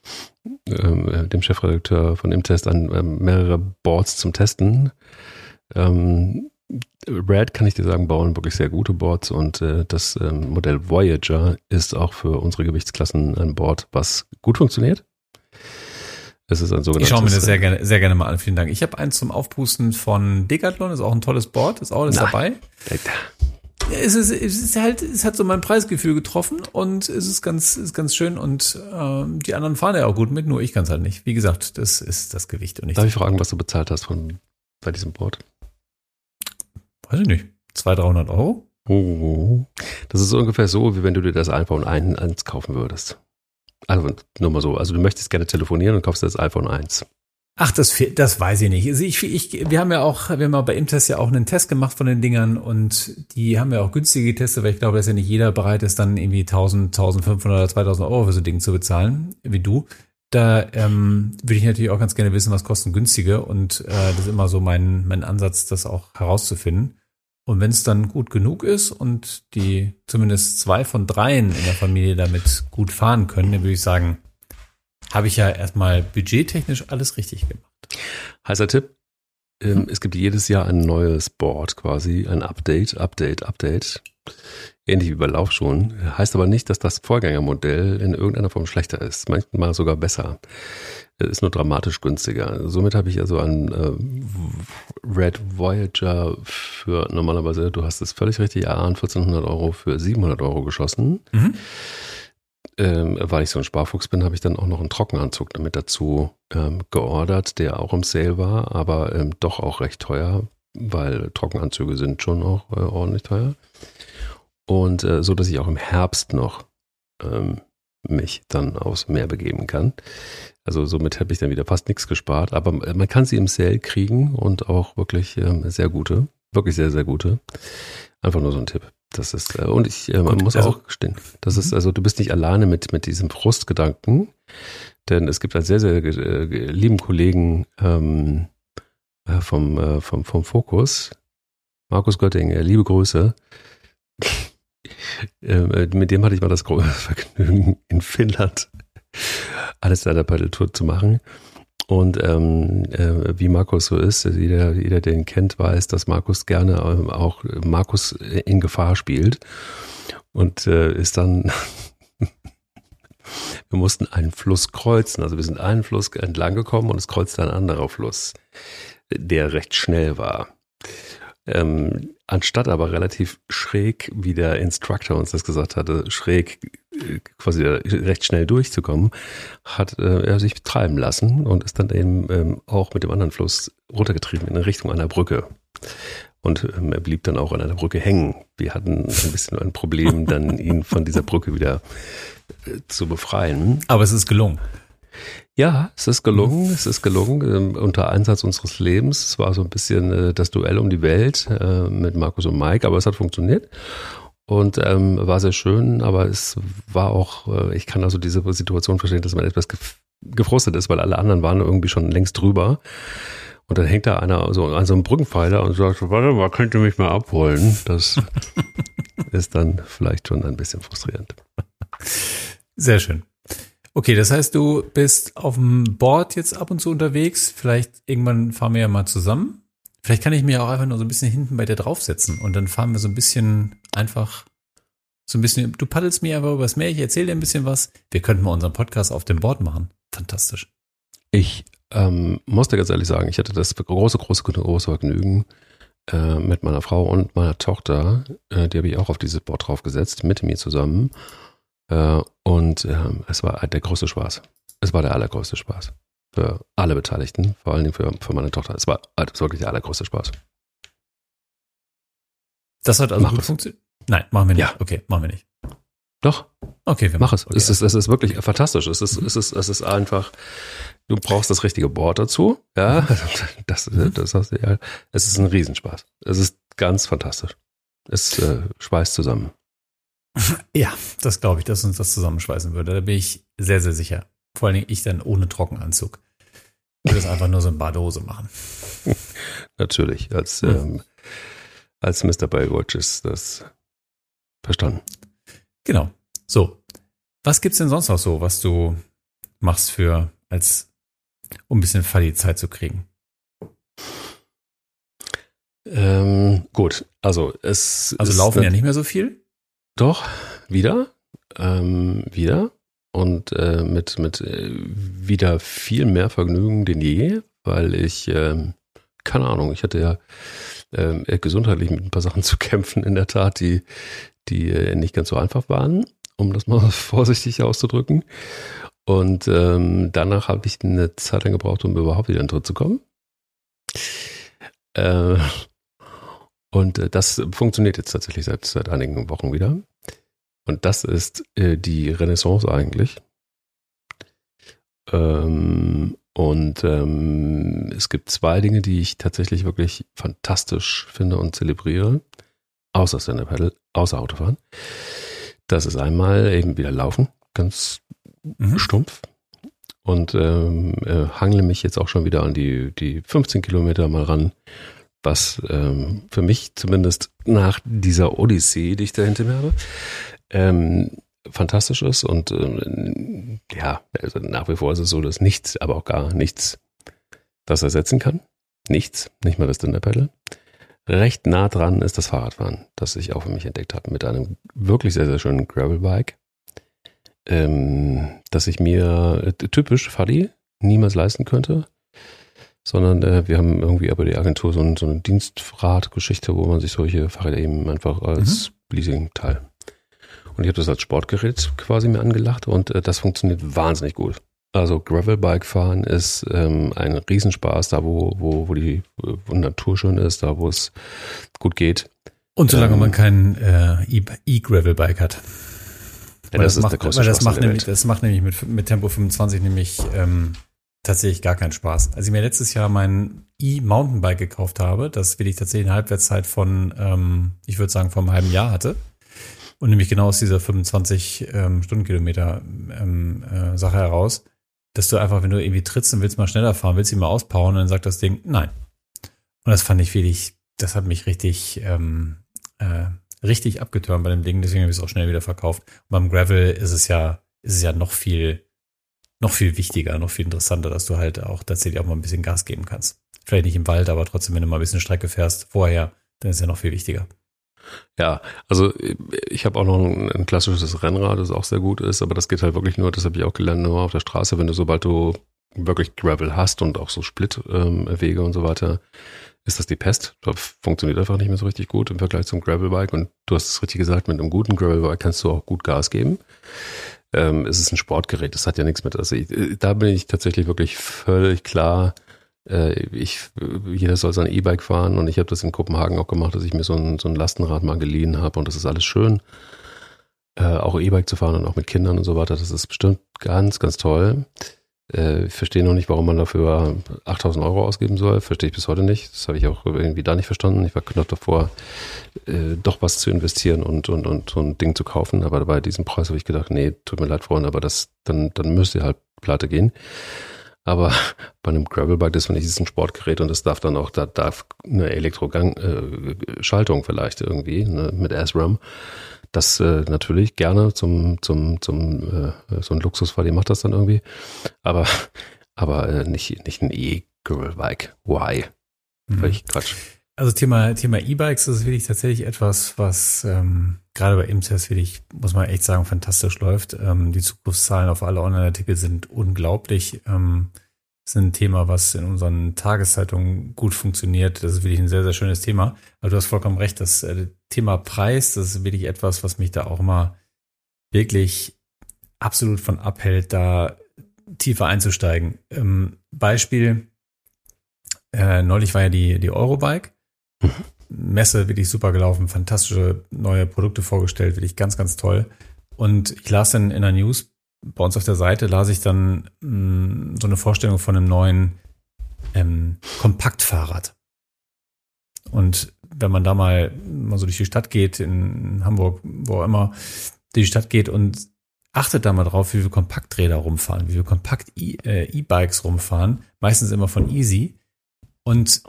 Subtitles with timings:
[0.69, 4.93] ähm, äh, dem Chefredakteur von Imtest an äh, mehrere Boards zum Testen.
[5.75, 6.51] Ähm,
[7.09, 10.89] Red kann ich dir sagen, bauen wirklich sehr gute Boards und äh, das ähm, Modell
[10.89, 15.05] Voyager ist auch für unsere Gewichtsklassen ein Board, was gut funktioniert.
[16.49, 17.09] Es ist ein sogenanntes.
[17.09, 18.39] Ich schaue mir das sehr gerne, sehr gerne mal an.
[18.39, 18.71] Vielen Dank.
[18.71, 22.17] Ich habe eins zum Aufpusten von Decathlon, ist auch ein tolles Board, ist auch alles
[22.17, 22.25] Nein.
[22.31, 22.53] dabei
[23.91, 27.77] es ist, es ist halt, es hat so mein Preisgefühl getroffen und es ist ganz,
[27.77, 30.85] ist ganz schön und ähm, die anderen fahren ja auch gut mit, nur ich kann
[30.85, 31.27] es halt nicht.
[31.27, 32.99] Wie gesagt, das ist das Gewicht und nicht.
[32.99, 34.39] Darf ich fragen, was du bezahlt hast von
[34.81, 35.39] bei diesem Board?
[37.09, 37.47] Weiß ich nicht.
[37.75, 38.67] 200, 300 Euro?
[38.89, 39.67] Oh,
[40.09, 43.19] das ist ungefähr so, wie wenn du dir das iPhone 1 kaufen würdest.
[43.87, 44.77] Also nur mal so.
[44.77, 47.07] Also du möchtest gerne telefonieren und kaufst das iPhone 1.
[47.59, 48.87] Ach, das, das weiß ich nicht.
[48.87, 51.47] Also ich, ich, wir haben ja auch, wir haben ja bei Imtest ja auch einen
[51.47, 54.99] Test gemacht von den Dingern und die haben ja auch günstige getestet, weil ich glaube,
[54.99, 58.43] dass ja nicht jeder bereit ist, dann irgendwie 1000, 1500 oder 2000 Euro für so
[58.43, 59.87] Dinge zu bezahlen, wie du.
[60.31, 64.21] Da ähm, würde ich natürlich auch ganz gerne wissen, was kosten günstige und äh, das
[64.21, 66.99] ist immer so mein, mein Ansatz, das auch herauszufinden.
[67.49, 71.75] Und wenn es dann gut genug ist und die zumindest zwei von dreien in der
[71.75, 74.19] Familie damit gut fahren können, dann würde ich sagen,
[75.13, 77.65] habe ich ja erstmal budgettechnisch alles richtig gemacht.
[78.47, 78.97] Heißer Tipp.
[79.63, 79.89] Ähm, hm.
[79.89, 84.03] Es gibt jedes Jahr ein neues Board quasi, ein Update, Update, Update.
[84.87, 85.95] Ähnlich wie bei Laufschuhen.
[86.17, 89.29] Heißt aber nicht, dass das Vorgängermodell in irgendeiner Form schlechter ist.
[89.29, 90.39] Manchmal sogar besser.
[91.19, 92.69] Ist nur dramatisch günstiger.
[92.69, 93.93] Somit habe ich also ein äh,
[95.05, 100.63] Red Voyager für normalerweise, du hast es völlig richtig erahnt, 1400 Euro für 700 Euro
[100.63, 101.21] geschossen.
[101.33, 101.55] Mhm
[102.79, 105.77] ähm, weil ich so ein Sparfuchs bin, habe ich dann auch noch einen Trockenanzug damit
[105.77, 110.43] dazu ähm, geordert, der auch im Sale war, aber ähm, doch auch recht teuer,
[110.75, 113.55] weil Trockenanzüge sind schon auch äh, ordentlich teuer.
[114.67, 116.67] Und äh, so, dass ich auch im Herbst noch
[117.23, 117.61] ähm,
[118.09, 119.93] mich dann aufs Meer begeben kann.
[120.65, 123.79] Also somit habe ich dann wieder fast nichts gespart, aber man kann sie im Sale
[123.79, 127.39] kriegen und auch wirklich ähm, sehr gute, wirklich sehr, sehr gute.
[128.21, 128.83] Einfach nur so ein Tipp.
[129.11, 131.77] Das ist, äh, und ich äh, man muss also, auch gestehen, das ist, mhm.
[131.77, 134.29] also du bist nicht alleine mit, mit diesem Frustgedanken,
[135.09, 138.49] denn es gibt einen sehr, sehr äh, lieben Kollegen ähm,
[139.29, 141.11] äh, vom, äh, vom, vom Fokus,
[141.89, 143.35] Markus Götting, äh, liebe Grüße.
[145.43, 148.71] Äh, mit dem hatte ich mal das große Vergnügen, in Finnland
[149.81, 151.21] alles seiner Paddeltour zu machen.
[151.89, 156.45] Und ähm, äh, wie Markus so ist, jeder, jeder, der ihn kennt, weiß, dass Markus
[156.45, 159.39] gerne ähm, auch Markus in Gefahr spielt.
[160.33, 161.53] Und äh, ist dann,
[162.19, 165.23] wir mussten einen Fluss kreuzen.
[165.23, 168.35] Also wir sind einen Fluss entlang gekommen und es kreuzte ein anderer Fluss,
[169.13, 170.49] der recht schnell war.
[171.47, 176.59] Ähm, anstatt aber relativ schräg, wie der Instructor uns das gesagt hatte, schräg
[176.93, 179.11] äh, quasi recht schnell durchzukommen,
[179.65, 183.31] hat äh, er sich treiben lassen und ist dann eben ähm, auch mit dem anderen
[183.31, 185.47] Fluss runtergetrieben in Richtung einer Brücke.
[186.41, 188.35] Und ähm, er blieb dann auch an einer Brücke hängen.
[188.57, 191.81] Wir hatten ein bisschen ein Problem, dann ihn von dieser Brücke wieder
[192.67, 193.81] äh, zu befreien.
[193.89, 194.59] Aber es ist gelungen.
[195.55, 199.25] Ja, es ist gelungen, es ist gelungen, ähm, unter Einsatz unseres Lebens.
[199.25, 202.59] Es war so ein bisschen äh, das Duell um die Welt äh, mit Markus und
[202.59, 203.69] Mike, aber es hat funktioniert
[204.47, 208.99] und ähm, war sehr schön, aber es war auch, äh, ich kann also diese Situation
[208.99, 209.67] verstehen, dass man etwas
[210.23, 212.81] gefrustet ist, weil alle anderen waren irgendwie schon längst drüber.
[213.69, 216.75] Und dann hängt da einer so an so einem Brückenpfeiler und sagt, warte mal, könnt
[216.75, 217.77] ihr mich mal abholen?
[217.87, 218.21] Das
[219.33, 221.35] ist dann vielleicht schon ein bisschen frustrierend.
[222.77, 223.25] Sehr schön.
[223.97, 227.51] Okay, das heißt, du bist auf dem Board jetzt ab und zu unterwegs.
[227.51, 229.63] Vielleicht irgendwann fahren wir ja mal zusammen.
[230.03, 232.55] Vielleicht kann ich mir auch einfach nur so ein bisschen hinten bei dir draufsetzen und
[232.55, 234.45] dann fahren wir so ein bisschen einfach
[235.25, 237.91] so ein bisschen, du paddelst mir einfach übers Meer, ich erzähle dir ein bisschen was.
[238.11, 239.89] Wir könnten mal unseren Podcast auf dem Board machen.
[240.13, 240.71] Fantastisch.
[241.31, 245.47] Ich ähm, musste ganz ehrlich sagen, ich hatte das große, große, große Vergnügen
[246.13, 248.25] äh, mit meiner Frau und meiner Tochter.
[248.51, 251.13] Äh, die habe ich auch auf dieses Board draufgesetzt, mit mir zusammen.
[251.89, 254.43] Äh, und ähm, es war der größte Spaß.
[254.81, 255.93] Es war der allergrößte Spaß.
[256.35, 258.75] Für alle Beteiligten, vor allen Dingen für, für meine Tochter.
[258.75, 260.33] Es war also wirklich der allergrößte Spaß.
[262.85, 263.83] Das hat also Mach gut funktioniert.
[264.09, 264.63] Nein, machen wir nicht.
[264.63, 264.75] Ja.
[264.79, 265.47] Okay, machen wir nicht.
[266.21, 266.47] Doch.
[266.85, 267.47] Okay, wir mach es.
[267.47, 267.57] Okay.
[267.57, 268.87] Es, ist, es ist wirklich fantastisch.
[268.87, 270.33] Es ist, es ist, es ist einfach,
[271.09, 272.59] du brauchst das richtige Board dazu.
[272.77, 273.07] Ja, mhm.
[273.67, 274.79] das, das hast du ja.
[275.13, 276.05] Es ist ein Riesenspaß.
[276.25, 277.57] Es ist ganz fantastisch.
[278.09, 279.53] Es äh, schweißt zusammen.
[280.75, 282.95] Ja, das glaube ich, dass uns das zusammenschweißen würde.
[282.95, 284.27] Da bin ich sehr, sehr sicher.
[284.57, 286.19] Vor allen Dingen ich dann ohne Trockenanzug.
[287.05, 288.49] Ich würde es einfach nur so in Badehose machen.
[289.79, 290.71] Natürlich, als, hm.
[290.71, 291.03] ähm,
[292.01, 292.47] als Mr.
[292.47, 293.65] Baywatch ist das
[294.65, 295.01] Verstanden.
[295.85, 296.11] Genau.
[296.47, 296.83] So.
[297.45, 298.97] Was gibt's denn sonst noch so, was du
[299.61, 300.91] machst für, als,
[301.69, 303.07] um ein bisschen Falli Zeit zu kriegen?
[305.89, 308.17] Ähm, gut, also es.
[308.19, 309.46] Also laufen ja nicht mehr so viel?
[309.97, 310.29] Doch,
[310.69, 311.09] wieder.
[311.57, 312.71] Ähm, wieder.
[313.13, 318.75] Und äh, mit, mit äh, wieder viel mehr Vergnügen denn je, weil ich, ähm,
[319.25, 320.19] keine Ahnung, ich hatte ja
[320.93, 323.83] äh, gesundheitlich mit ein paar Sachen zu kämpfen, in der Tat, die,
[324.49, 326.05] die äh, nicht ganz so einfach waren,
[326.37, 328.23] um das mal vorsichtig auszudrücken.
[329.07, 332.67] Und ähm, danach habe ich eine Zeit lang gebraucht, um überhaupt wieder in den Tritt
[332.67, 333.01] zu kommen.
[334.93, 335.37] Äh,
[336.77, 339.79] und äh, das funktioniert jetzt tatsächlich seit, seit einigen Wochen wieder.
[340.67, 343.17] Und das ist äh, die Renaissance eigentlich.
[345.11, 352.21] Ähm, und ähm, es gibt zwei Dinge, die ich tatsächlich wirklich fantastisch finde und zelebriere
[352.93, 354.59] außer Stand-Up-Paddle, außer Autofahren.
[355.69, 358.03] Das ist einmal eben wieder Laufen, ganz
[358.43, 358.79] mhm.
[358.79, 359.23] stumpf.
[360.03, 364.23] Und ähm, äh, hangle mich jetzt auch schon wieder an die, die 15 Kilometer mal
[364.23, 364.53] ran,
[365.27, 369.73] was ähm, für mich zumindest nach dieser Odyssee, die ich da hinter mir habe,
[370.51, 371.11] ähm,
[371.51, 372.25] fantastisch ist.
[372.25, 376.33] Und äh, ja, also nach wie vor ist es so, dass nichts, aber auch gar
[376.33, 376.79] nichts
[377.67, 378.41] das ersetzen kann.
[378.89, 380.31] Nichts, nicht mal das Stand-Up-Paddle.
[381.09, 384.57] Recht nah dran ist das Fahrradfahren, das ich auch für mich entdeckt habe, mit einem
[384.75, 386.37] wirklich sehr, sehr schönen Gravelbike,
[387.47, 391.87] ähm, das ich mir äh, typisch Faddy niemals leisten könnte,
[392.87, 396.79] sondern äh, wir haben irgendwie aber die Agentur so, ein, so eine Dienstradgeschichte, wo man
[396.79, 398.97] sich solche Fahrräder eben einfach als mhm.
[398.97, 399.61] Leasing teilt.
[400.57, 404.37] Und ich habe das als Sportgerät quasi mir angelacht und äh, das funktioniert wahnsinnig gut.
[404.73, 410.17] Also Gravelbike fahren ist ähm, ein Riesenspaß, da wo, wo, wo die wo Natur schön
[410.17, 410.93] ist, da wo es
[411.59, 412.09] gut geht.
[412.55, 414.05] Und solange ähm, man kein äh,
[414.47, 415.39] E-Gravelbike hat.
[416.53, 419.61] Ja, das, das, macht, weil das macht nämlich, das macht nämlich mit, mit Tempo 25
[419.61, 420.53] nämlich ähm,
[421.07, 422.15] tatsächlich gar keinen Spaß.
[422.15, 426.47] Als ich mir letztes Jahr mein E-Mountainbike gekauft habe, das will ich tatsächlich eine Halbwertszeit
[426.47, 428.97] von, ähm, ich würde sagen, vor einem halben Jahr hatte.
[429.79, 432.63] Und nämlich genau aus dieser 25 ähm, Stundenkilometer
[432.99, 434.45] ähm, äh, Sache heraus
[434.97, 437.27] dass du einfach, wenn du irgendwie trittst und willst mal schneller fahren, willst ihn mal
[437.27, 438.71] auspowern und dann sagt das Ding, nein.
[439.65, 442.39] Und das fand ich wirklich, das hat mich richtig, ähm,
[442.79, 443.07] äh,
[443.43, 445.83] richtig abgetürmt bei dem Ding, deswegen habe ich es auch schnell wieder verkauft.
[445.87, 448.65] Und beim Gravel ist es ja, ist es ja noch viel,
[449.41, 452.43] noch viel wichtiger, noch viel interessanter, dass du halt auch tatsächlich auch mal ein bisschen
[452.43, 453.21] Gas geben kannst.
[453.45, 456.51] Vielleicht nicht im Wald, aber trotzdem, wenn du mal ein bisschen Strecke fährst vorher, dann
[456.51, 457.27] ist ja noch viel wichtiger.
[458.19, 458.93] Ja, also
[459.49, 462.49] ich habe auch noch ein, ein, klassisches Rennrad, das auch sehr gut ist, aber das
[462.49, 464.73] geht halt wirklich nur, das habe ich auch gelernt, nur auf der Straße, wenn du
[464.73, 465.35] sobald du
[465.77, 469.01] wirklich Gravel hast und auch so Split-Wege ähm, und so weiter,
[469.65, 470.37] ist das die Pest.
[470.43, 473.13] Das funktioniert einfach nicht mehr so richtig gut im Vergleich zum Gravelbike.
[473.13, 476.11] Und du hast es richtig gesagt, mit einem guten Gravelbike kannst du auch gut Gas
[476.11, 476.39] geben.
[477.37, 479.15] Ähm, es ist ein Sportgerät, das hat ja nichts mit.
[479.15, 482.15] Also ich, da bin ich tatsächlich wirklich völlig klar,
[482.69, 483.41] äh, ich,
[483.87, 486.75] jeder soll sein E-Bike fahren und ich habe das in Kopenhagen auch gemacht, dass ich
[486.75, 489.43] mir so ein, so ein Lastenrad mal geliehen habe und das ist alles schön.
[490.57, 493.21] Äh, auch E-Bike zu fahren und auch mit Kindern und so weiter, das ist bestimmt
[493.39, 494.47] ganz, ganz toll.
[495.15, 498.41] Äh, ich verstehe noch nicht, warum man dafür 8000 Euro ausgeben soll.
[498.41, 499.33] Verstehe ich bis heute nicht.
[499.33, 500.85] Das habe ich auch irgendwie da nicht verstanden.
[500.85, 501.71] Ich war knapp davor,
[502.47, 505.43] äh, doch was zu investieren und, und, und so ein Ding zu kaufen.
[505.43, 508.51] Aber bei diesem Preis habe ich gedacht, nee, tut mir leid, Freunde, aber das, dann,
[508.55, 509.93] dann müsst ihr halt pleite gehen.
[510.85, 511.13] Aber
[511.63, 514.25] bei einem Gravelbike, das finde ich, ist ein Sportgerät und das darf dann auch, da
[514.25, 518.79] darf eine Elektrogang-Schaltung äh, vielleicht irgendwie ne, mit SRAM.
[519.57, 523.93] Das äh, natürlich gerne zum, zum, zum äh, so ein Luxusfall, die macht das dann
[523.93, 524.21] irgendwie.
[524.83, 525.07] Aber,
[525.75, 528.15] aber äh, nicht, nicht ein E-Gravelbike.
[528.25, 528.67] Why?
[529.31, 529.39] Mhm.
[529.39, 529.95] Völlig Quatsch.
[530.37, 535.55] Also Thema Thema E-Bikes ist wirklich tatsächlich etwas, was ähm, gerade bei IMSES wirklich, muss
[535.55, 536.93] man echt sagen, fantastisch läuft.
[536.93, 540.21] Ähm, die Zugriffszahlen auf alle Online-Artikel sind unglaublich.
[540.27, 540.69] Ähm,
[541.27, 544.63] ist ein Thema, was in unseren Tageszeitungen gut funktioniert.
[544.63, 545.97] Das ist wirklich ein sehr, sehr schönes Thema.
[546.21, 549.73] Aber du hast vollkommen recht, das äh, Thema Preis, das ist wirklich etwas, was mich
[549.73, 550.37] da auch mal
[551.13, 551.77] wirklich
[552.39, 553.97] absolut von abhält, da
[554.59, 555.59] tiefer einzusteigen.
[555.71, 557.09] Ähm, Beispiel,
[558.33, 560.11] äh, neulich war ja die, die Eurobike.
[561.09, 565.47] Messe wirklich super gelaufen, fantastische neue Produkte vorgestellt, wirklich ganz, ganz toll.
[565.97, 567.53] Und ich las dann in der News,
[567.95, 571.27] bei uns auf der Seite, las ich dann mh, mm, so eine Vorstellung von einem
[571.27, 571.79] neuen
[572.55, 574.15] ähm, Kompaktfahrrad.
[575.51, 579.65] Und wenn man da mal, mal so durch die Stadt geht, in Hamburg, wo auch
[579.65, 579.93] immer,
[580.53, 581.49] durch die Stadt geht und
[581.93, 587.09] achtet da mal drauf, wie viele Kompakträder rumfahren, wie viele Kompakt-E-Bikes äh, rumfahren, meistens immer
[587.09, 587.79] von Easy.
[588.43, 588.83] Und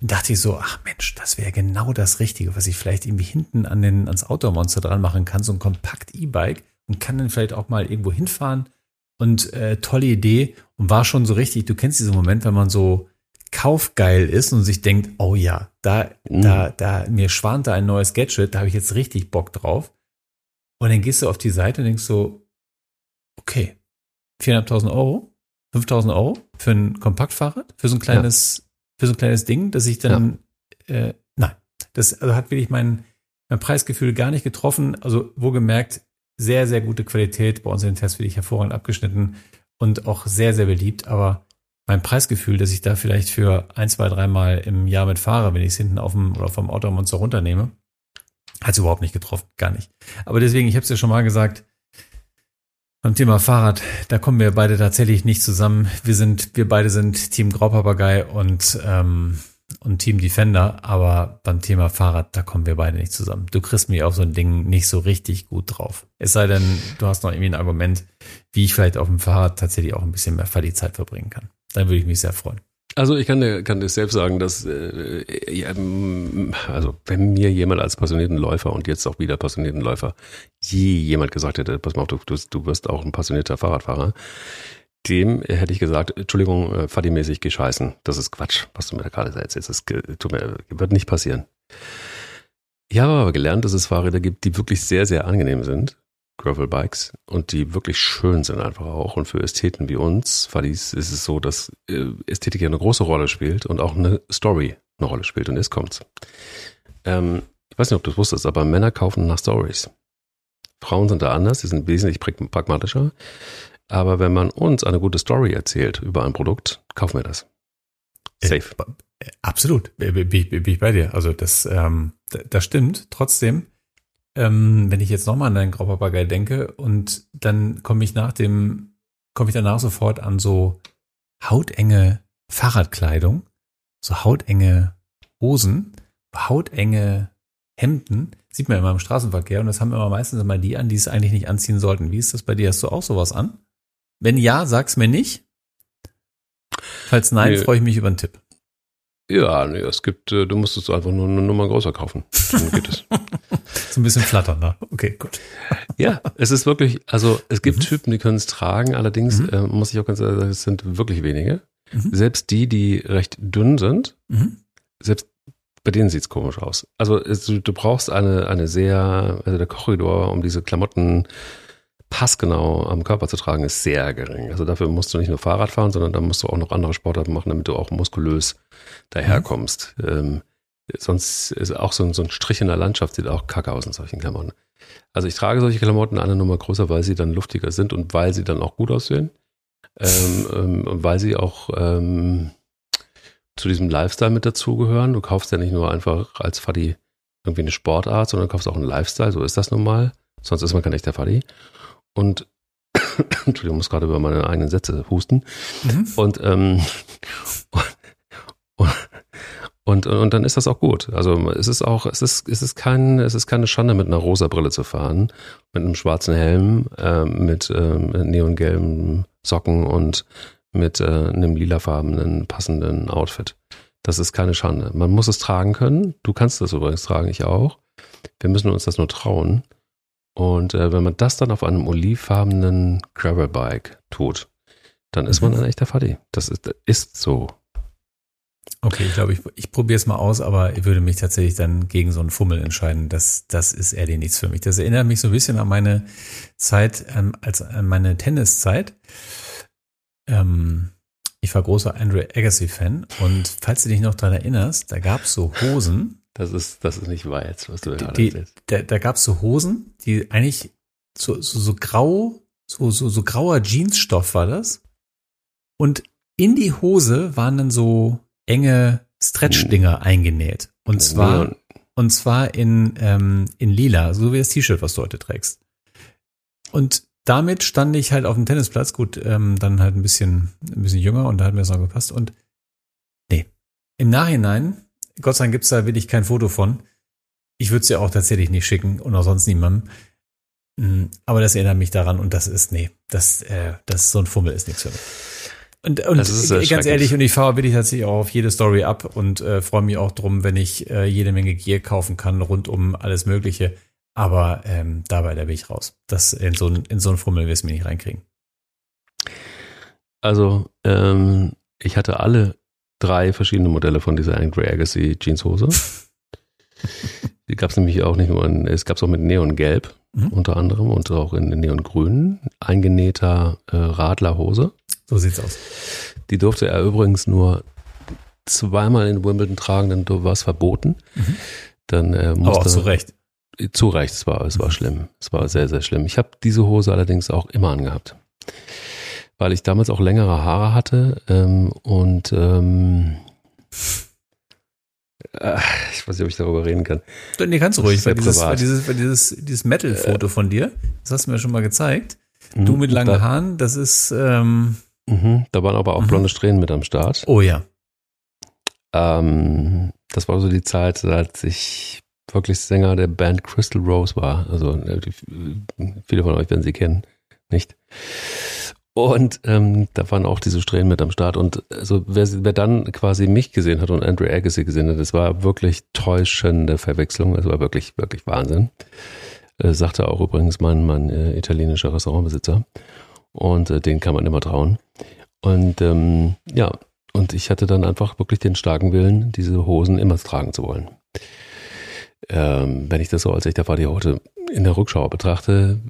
[0.00, 3.66] dachte ich so, ach Mensch, das wäre genau das Richtige, was ich vielleicht irgendwie hinten
[3.66, 7.68] an den, ans Outdoor-Monster dran machen kann, so ein Kompakt-E-Bike und kann dann vielleicht auch
[7.68, 8.68] mal irgendwo hinfahren
[9.18, 12.70] und äh, tolle Idee und war schon so richtig, du kennst diesen Moment, wenn man
[12.70, 13.08] so
[13.50, 16.42] kaufgeil ist und sich denkt, oh ja, da, mhm.
[16.42, 19.92] da, da, mir schwant da ein neues Gadget, da habe ich jetzt richtig Bock drauf.
[20.80, 22.46] Und dann gehst du auf die Seite und denkst so,
[23.38, 23.76] okay,
[24.42, 25.32] 4.500 Euro,
[25.74, 28.64] 5.000 Euro für ein Kompaktfahrrad, für so ein kleines
[29.02, 30.38] für so ein kleines Ding, dass ich dann,
[30.86, 30.94] ja.
[30.94, 31.56] äh, nein,
[31.92, 33.04] das also hat wirklich mein,
[33.48, 34.94] mein Preisgefühl gar nicht getroffen.
[35.02, 36.02] Also wohlgemerkt,
[36.36, 37.62] sehr, sehr gute Qualität.
[37.62, 39.36] Bei uns in den Tests wirklich hervorragend abgeschnitten
[39.78, 41.08] und auch sehr, sehr beliebt.
[41.08, 41.44] Aber
[41.86, 45.62] mein Preisgefühl, dass ich da vielleicht für ein, zwei, dreimal im Jahr mit fahre, wenn
[45.62, 47.70] ich es hinten auf dem oder vom Automonster runternehme,
[48.62, 49.46] hat es überhaupt nicht getroffen.
[49.56, 49.90] Gar nicht.
[50.24, 51.64] Aber deswegen, ich habe es ja schon mal gesagt,
[53.02, 55.90] beim Thema Fahrrad, da kommen wir beide tatsächlich nicht zusammen.
[56.04, 59.40] Wir sind, wir beide sind Team Graupapagei und, ähm,
[59.84, 63.46] und Team Defender, aber beim Thema Fahrrad, da kommen wir beide nicht zusammen.
[63.50, 66.06] Du kriegst mich auf so ein Ding nicht so richtig gut drauf.
[66.18, 66.62] Es sei denn,
[66.98, 68.04] du hast noch irgendwie ein Argument,
[68.52, 71.48] wie ich vielleicht auf dem Fahrrad tatsächlich auch ein bisschen mehr Zeit verbringen kann.
[71.74, 72.60] Dann würde ich mich sehr freuen.
[72.94, 75.68] Also ich kann dir, kann dir selbst sagen, dass äh, ja,
[76.68, 80.14] also wenn mir jemand als passionierten Läufer und jetzt auch wieder passionierten Läufer
[80.60, 84.12] je jemand gesagt hätte, pass mal auf, du, du wirst auch ein passionierter Fahrradfahrer,
[85.08, 87.94] dem hätte ich gesagt, Entschuldigung, äh, Fadi-mäßig geh scheißen.
[88.04, 89.68] Das ist Quatsch, was du mir da gerade erzählst.
[89.68, 91.46] Das tut mir, wird nicht passieren.
[92.88, 95.96] Ich habe aber gelernt, dass es Fahrräder gibt, die wirklich sehr, sehr angenehm sind
[96.38, 99.16] Gravel-Bikes und die wirklich schön sind einfach auch.
[99.16, 103.04] Und für Ästheten wie uns, Fadis, ist es so, dass äh, Ästhetik ja eine große
[103.04, 105.48] Rolle spielt und auch eine Story eine Rolle spielt.
[105.48, 106.00] Und jetzt kommt's.
[107.04, 109.90] Ähm, ich weiß nicht, ob du es wusstest, aber Männer kaufen nach Stories.
[110.82, 113.12] Frauen sind da anders, sie sind wesentlich pragmatischer.
[113.88, 117.46] Aber wenn man uns eine gute Story erzählt über ein Produkt, kaufen wir das.
[118.40, 118.74] Äh, Safe.
[119.18, 121.14] Äh, absolut, bin ich bei dir.
[121.14, 122.12] Also das, ähm,
[122.48, 123.10] das stimmt.
[123.10, 123.66] Trotzdem
[124.34, 128.94] ähm, wenn ich jetzt nochmal an deinen Graupapagei denke und dann komme ich nach dem,
[129.34, 130.80] komme ich danach sofort an so
[131.44, 133.42] hautenge Fahrradkleidung,
[134.00, 134.94] so hautenge
[135.40, 135.92] Hosen,
[136.34, 137.30] hautenge
[137.78, 140.96] Hemden, sieht man immer im Straßenverkehr und das haben immer meistens immer die an, die
[140.96, 142.10] es eigentlich nicht anziehen sollten.
[142.10, 142.68] Wie ist das bei dir?
[142.68, 143.58] Hast du auch sowas an?
[144.22, 145.44] Wenn ja, sag's mir nicht.
[146.80, 147.58] Falls nein, nee.
[147.58, 148.40] freue ich mich über einen Tipp.
[149.28, 152.22] Ja, nee, es gibt, äh, du musst es einfach nur eine Nummer größer kaufen.
[152.52, 153.04] Dann geht es.
[153.90, 154.76] so ein bisschen flatternder.
[154.90, 155.40] Okay, gut.
[155.98, 157.82] ja, es ist wirklich, also es gibt mhm.
[157.82, 159.48] Typen, die können es tragen, allerdings mhm.
[159.48, 161.62] äh, muss ich auch ganz ehrlich sagen, es sind wirklich wenige.
[161.90, 162.10] Mhm.
[162.12, 164.58] Selbst die, die recht dünn sind, mhm.
[165.02, 165.26] selbst
[165.82, 166.86] bei denen sieht es komisch aus.
[166.96, 171.26] Also es, du brauchst eine, eine sehr, also der Korridor, um diese Klamotten
[172.12, 174.50] passgenau am Körper zu tragen, ist sehr gering.
[174.50, 176.92] Also dafür musst du nicht nur Fahrrad fahren, sondern dann musst du auch noch andere
[176.92, 178.56] Sportarten machen, damit du auch muskulös
[179.08, 179.94] daherkommst.
[179.96, 180.08] Mhm.
[180.08, 180.42] Ähm,
[180.98, 183.86] sonst ist auch so ein, so ein Strich in der Landschaft sieht auch kacke aus
[183.86, 184.52] in solchen Klamotten.
[185.14, 188.34] Also ich trage solche Klamotten eine Nummer größer, weil sie dann luftiger sind und weil
[188.34, 189.30] sie dann auch gut aussehen.
[189.98, 192.50] Ähm, ähm, weil sie auch ähm,
[193.56, 195.14] zu diesem Lifestyle mit dazugehören.
[195.14, 196.96] Du kaufst ja nicht nur einfach als Faddy
[197.44, 200.12] irgendwie eine Sportart, sondern kaufst auch einen Lifestyle, so ist das nun mal.
[200.42, 201.40] Sonst ist man kein echter Faddy.
[202.14, 202.46] Und
[203.46, 205.44] Entschuldigung, ich muss gerade über meine eigenen Sätze husten.
[205.84, 206.06] Mhm.
[206.16, 206.80] Und, ähm,
[208.76, 208.90] und,
[209.84, 211.12] und, und, dann ist das auch gut.
[211.12, 214.16] Also es ist auch, es ist, es ist kein, es ist keine Schande, mit einer
[214.16, 215.32] rosa Brille zu fahren,
[215.72, 220.24] mit einem schwarzen Helm, äh, mit äh, neongelben Socken und
[220.72, 223.56] mit äh, einem lilafarbenen passenden Outfit.
[224.02, 224.90] Das ist keine Schande.
[224.94, 226.14] Man muss es tragen können.
[226.22, 227.78] Du kannst das übrigens tragen, ich auch.
[228.40, 229.62] Wir müssen uns das nur trauen.
[230.34, 234.48] Und äh, wenn man das dann auf einem olivfarbenen Gravelbike tut,
[235.10, 235.58] dann ist man mhm.
[235.58, 236.16] ein echter Faddy.
[236.32, 237.48] Das ist, ist so.
[238.80, 241.88] Okay, ich glaube, ich, ich probiere es mal aus, aber ich würde mich tatsächlich dann
[241.88, 243.08] gegen so einen Fummel entscheiden.
[243.08, 244.60] Das, das ist eher nichts für mich.
[244.60, 246.06] Das erinnert mich so ein bisschen an meine
[246.56, 248.94] Zeit, ähm, als an meine Tenniszeit.
[250.28, 250.92] Ähm,
[251.40, 255.34] ich war großer Andre Agassi-Fan und falls du dich noch daran erinnerst, da gab es
[255.34, 256.21] so Hosen.
[256.34, 258.62] Das ist, das ist nicht wahr jetzt, was du da erzählst.
[258.66, 260.70] Da, da gab es so Hosen, die eigentlich
[261.16, 264.82] so, so, so grau, so, so, so grauer Jeansstoff war das.
[265.78, 266.02] Und
[266.36, 270.02] in die Hose waren dann so enge Stretch-Dinger hm.
[270.02, 270.72] eingenäht.
[270.84, 271.54] Und zwar,
[271.94, 275.60] und zwar in, ähm, in lila, so wie das T-Shirt, was du heute trägst.
[276.72, 280.82] Und damit stand ich halt auf dem Tennisplatz, gut, ähm, dann halt ein bisschen, ein
[280.82, 282.10] bisschen jünger und da hat mir das auch gepasst.
[282.10, 282.32] Und
[283.30, 283.46] nee,
[283.98, 284.82] im Nachhinein,
[285.20, 286.82] Gott sei Dank gibt's da wirklich kein Foto von.
[287.58, 289.90] Ich würde es ja auch tatsächlich nicht schicken und auch sonst niemandem.
[290.80, 294.26] Hm, aber das erinnert mich daran und das ist, nee, das, äh, das so ein
[294.26, 295.00] Fummel ist nichts für mich.
[295.84, 299.40] Und, und ganz ehrlich, und ich fahre wirklich tatsächlich auch auf jede Story ab und
[299.40, 302.94] äh, freue mich auch drum, wenn ich äh, jede Menge Gear kaufen kann, rund um
[302.94, 303.76] alles Mögliche.
[304.14, 305.98] Aber ähm, dabei, da bin ich raus.
[306.06, 308.22] Das in so ein, in so ein Fummel wirst du mir nicht reinkriegen.
[310.20, 312.56] Also, ähm, ich hatte alle
[313.02, 315.68] drei verschiedene Modelle von dieser Angry Agassi Jeanshose.
[317.48, 320.28] Die gab es nämlich auch nicht nur in, es gab es auch mit Neongelb mhm.
[320.28, 322.40] unter anderem und auch in Neongrün.
[322.60, 324.72] Eingenähter äh, Radlerhose.
[325.06, 325.58] So sieht's aus.
[326.30, 327.64] Die durfte er übrigens nur
[328.46, 330.96] zweimal in Wimbledon tragen, dann war es verboten.
[331.14, 331.36] Mhm.
[331.86, 333.14] Dann äh, musste, Aber auch zu Recht.
[333.72, 335.08] Zu Recht, es war, es war schlimm.
[335.20, 336.06] Es war sehr, sehr schlimm.
[336.06, 338.16] Ich habe diese Hose allerdings auch immer angehabt.
[339.42, 343.16] Weil ich damals auch längere Haare hatte ähm, und ähm,
[345.32, 345.58] äh,
[345.92, 347.02] ich weiß nicht, ob ich darüber reden kann.
[347.44, 350.70] Nee, kannst du ruhig, weil dieses, weil dieses, weil dieses, dieses Metal-Foto äh, von dir,
[351.02, 352.18] das hast du mir schon mal gezeigt.
[352.54, 354.76] Du mhm, mit langen da, Haaren, das ist ähm,
[355.06, 356.06] Mhm, da waren aber auch mhm.
[356.06, 357.24] blonde Strähnen mit am Start.
[357.26, 357.62] Oh ja.
[358.92, 364.48] Ähm, das war so die Zeit, als ich wirklich Sänger der Band Crystal Rose war.
[364.50, 365.00] Also äh,
[366.06, 367.02] viele von euch werden sie kennen,
[367.50, 367.76] nicht?
[368.94, 371.36] Und ähm, da waren auch diese Strähnen mit am Start.
[371.36, 375.14] Und also wer, wer dann quasi mich gesehen hat und Andrew Agassi gesehen hat, das
[375.14, 377.34] war wirklich täuschende Verwechslung.
[377.36, 378.70] Es war wirklich, wirklich Wahnsinn.
[379.58, 382.66] Äh, sagte auch übrigens mein, mein äh, italienischer Restaurantbesitzer.
[383.32, 384.78] Und äh, den kann man immer trauen.
[385.40, 386.72] Und ähm, ja,
[387.14, 390.90] und ich hatte dann einfach wirklich den starken Willen, diese Hosen immer tragen zu wollen.
[392.28, 394.20] Ähm, wenn ich das so als echter Fadi heute
[394.52, 395.80] in der Rückschau betrachte,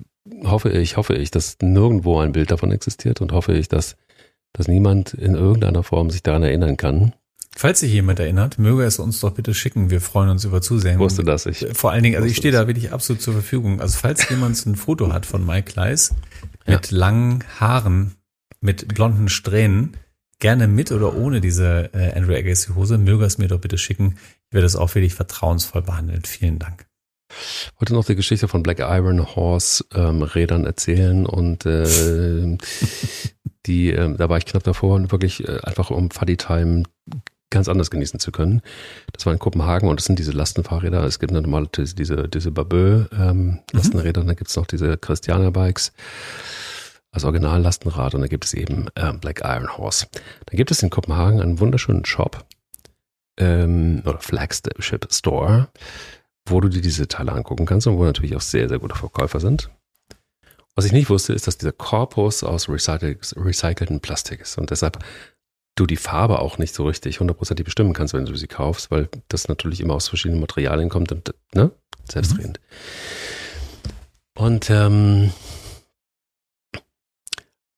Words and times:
hoffe 0.44 0.70
ich, 0.70 0.96
hoffe 0.96 1.14
ich, 1.14 1.30
dass 1.30 1.56
nirgendwo 1.60 2.18
ein 2.20 2.32
Bild 2.32 2.50
davon 2.50 2.70
existiert 2.70 3.20
und 3.20 3.32
hoffe 3.32 3.54
ich, 3.54 3.68
dass, 3.68 3.96
dass 4.52 4.68
niemand 4.68 5.14
in 5.14 5.34
irgendeiner 5.34 5.82
Form 5.82 6.10
sich 6.10 6.22
daran 6.22 6.42
erinnern 6.42 6.76
kann. 6.76 7.14
Falls 7.54 7.80
sich 7.80 7.92
jemand 7.92 8.18
erinnert, 8.18 8.58
möge 8.58 8.84
es 8.84 8.98
uns 8.98 9.20
doch 9.20 9.32
bitte 9.32 9.52
schicken. 9.52 9.90
Wir 9.90 10.00
freuen 10.00 10.30
uns 10.30 10.44
über 10.44 10.62
Zusehen. 10.62 10.98
Wusste 10.98 11.22
das 11.22 11.44
ich. 11.44 11.66
Vor 11.74 11.90
allen 11.90 12.02
Dingen, 12.02 12.16
also 12.16 12.26
ich 12.26 12.36
stehe 12.36 12.52
da 12.52 12.66
wirklich 12.66 12.92
absolut 12.92 13.20
zur 13.20 13.34
Verfügung. 13.34 13.80
Also 13.80 13.98
falls 13.98 14.28
jemand 14.30 14.64
ein 14.64 14.74
Foto 14.74 15.12
hat 15.12 15.26
von 15.26 15.44
Mike 15.44 15.72
Kleiss 15.72 16.14
mit 16.66 16.90
ja. 16.90 16.98
langen 16.98 17.44
Haaren, 17.60 18.14
mit 18.60 18.88
blonden 18.94 19.28
Strähnen, 19.28 19.96
gerne 20.38 20.66
mit 20.66 20.92
oder 20.92 21.14
ohne 21.14 21.40
diese 21.42 21.90
äh, 21.92 22.16
Andrew 22.16 22.34
Agassi 22.34 22.72
Hose, 22.72 22.96
möge 22.96 23.24
es 23.26 23.36
mir 23.36 23.48
doch 23.48 23.60
bitte 23.60 23.76
schicken. 23.76 24.16
Ich 24.48 24.54
werde 24.54 24.66
es 24.66 24.74
auch 24.74 24.94
wirklich 24.94 25.14
vertrauensvoll 25.14 25.82
behandeln. 25.82 26.22
Vielen 26.24 26.58
Dank. 26.58 26.86
Wollte 27.78 27.94
noch 27.94 28.04
die 28.04 28.16
Geschichte 28.16 28.48
von 28.48 28.62
Black 28.62 28.80
Iron 28.80 29.34
Horse 29.34 29.84
ähm, 29.94 30.22
Rädern 30.22 30.64
erzählen 30.66 31.26
und 31.26 31.66
äh, 31.66 31.84
die, 33.66 33.92
äh, 33.92 34.16
da 34.16 34.28
war 34.28 34.38
ich 34.38 34.46
knapp 34.46 34.64
davor 34.64 34.94
und 34.94 35.12
wirklich 35.12 35.46
äh, 35.46 35.60
einfach 35.62 35.90
um 35.90 36.10
Fuddy 36.10 36.36
Time 36.36 36.84
ganz 37.50 37.68
anders 37.68 37.90
genießen 37.90 38.18
zu 38.18 38.32
können. 38.32 38.62
Das 39.12 39.26
war 39.26 39.32
in 39.32 39.38
Kopenhagen 39.38 39.88
und 39.88 40.00
das 40.00 40.06
sind 40.06 40.18
diese 40.18 40.32
Lastenfahrräder. 40.32 41.04
Es 41.04 41.20
gibt 41.20 41.32
normal 41.32 41.68
diese, 41.72 42.28
diese 42.28 42.50
Babö 42.50 43.04
ähm, 43.12 43.60
Lastenräder, 43.72 44.22
mhm. 44.22 44.28
dann 44.28 44.36
gibt 44.36 44.50
es 44.50 44.56
noch 44.56 44.66
diese 44.66 44.96
Christianer 44.96 45.50
Bikes 45.50 45.92
als 47.12 47.24
Original-Lastenrad 47.24 48.14
und 48.14 48.22
dann 48.22 48.30
gibt 48.30 48.46
es 48.46 48.54
eben 48.54 48.86
äh, 48.94 49.12
Black 49.12 49.42
Iron 49.44 49.76
Horse. 49.76 50.06
Dann 50.46 50.56
gibt 50.56 50.70
es 50.70 50.82
in 50.82 50.90
Kopenhagen 50.90 51.40
einen 51.40 51.60
wunderschönen 51.60 52.06
Shop 52.06 52.44
ähm, 53.36 54.02
oder 54.04 54.18
Flagship 54.18 55.06
Store, 55.12 55.68
wo 56.48 56.60
du 56.60 56.68
dir 56.68 56.80
diese 56.80 57.08
Teile 57.08 57.32
angucken 57.32 57.66
kannst 57.66 57.86
und 57.86 57.98
wo 57.98 58.04
natürlich 58.04 58.36
auch 58.36 58.40
sehr, 58.40 58.68
sehr 58.68 58.78
gute 58.78 58.96
Verkäufer 58.96 59.40
sind. 59.40 59.70
Was 60.74 60.86
ich 60.86 60.92
nicht 60.92 61.10
wusste, 61.10 61.34
ist, 61.34 61.46
dass 61.46 61.58
dieser 61.58 61.72
Korpus 61.72 62.42
aus 62.42 62.68
recycelten 62.68 64.00
Plastik 64.00 64.40
ist 64.40 64.58
und 64.58 64.70
deshalb 64.70 65.04
du 65.74 65.86
die 65.86 65.96
Farbe 65.96 66.38
auch 66.38 66.58
nicht 66.58 66.74
so 66.74 66.86
richtig 66.86 67.20
hundertprozentig 67.20 67.64
bestimmen 67.64 67.92
kannst, 67.92 68.14
wenn 68.14 68.26
du 68.26 68.34
sie 68.34 68.46
kaufst, 68.46 68.90
weil 68.90 69.08
das 69.28 69.48
natürlich 69.48 69.80
immer 69.80 69.94
aus 69.94 70.08
verschiedenen 70.08 70.40
Materialien 70.40 70.88
kommt 70.88 71.12
und 71.12 71.34
ne, 71.54 71.70
selbstredend. 72.04 72.60
Mhm. 72.60 74.42
Und 74.42 74.70
ähm, 74.70 75.32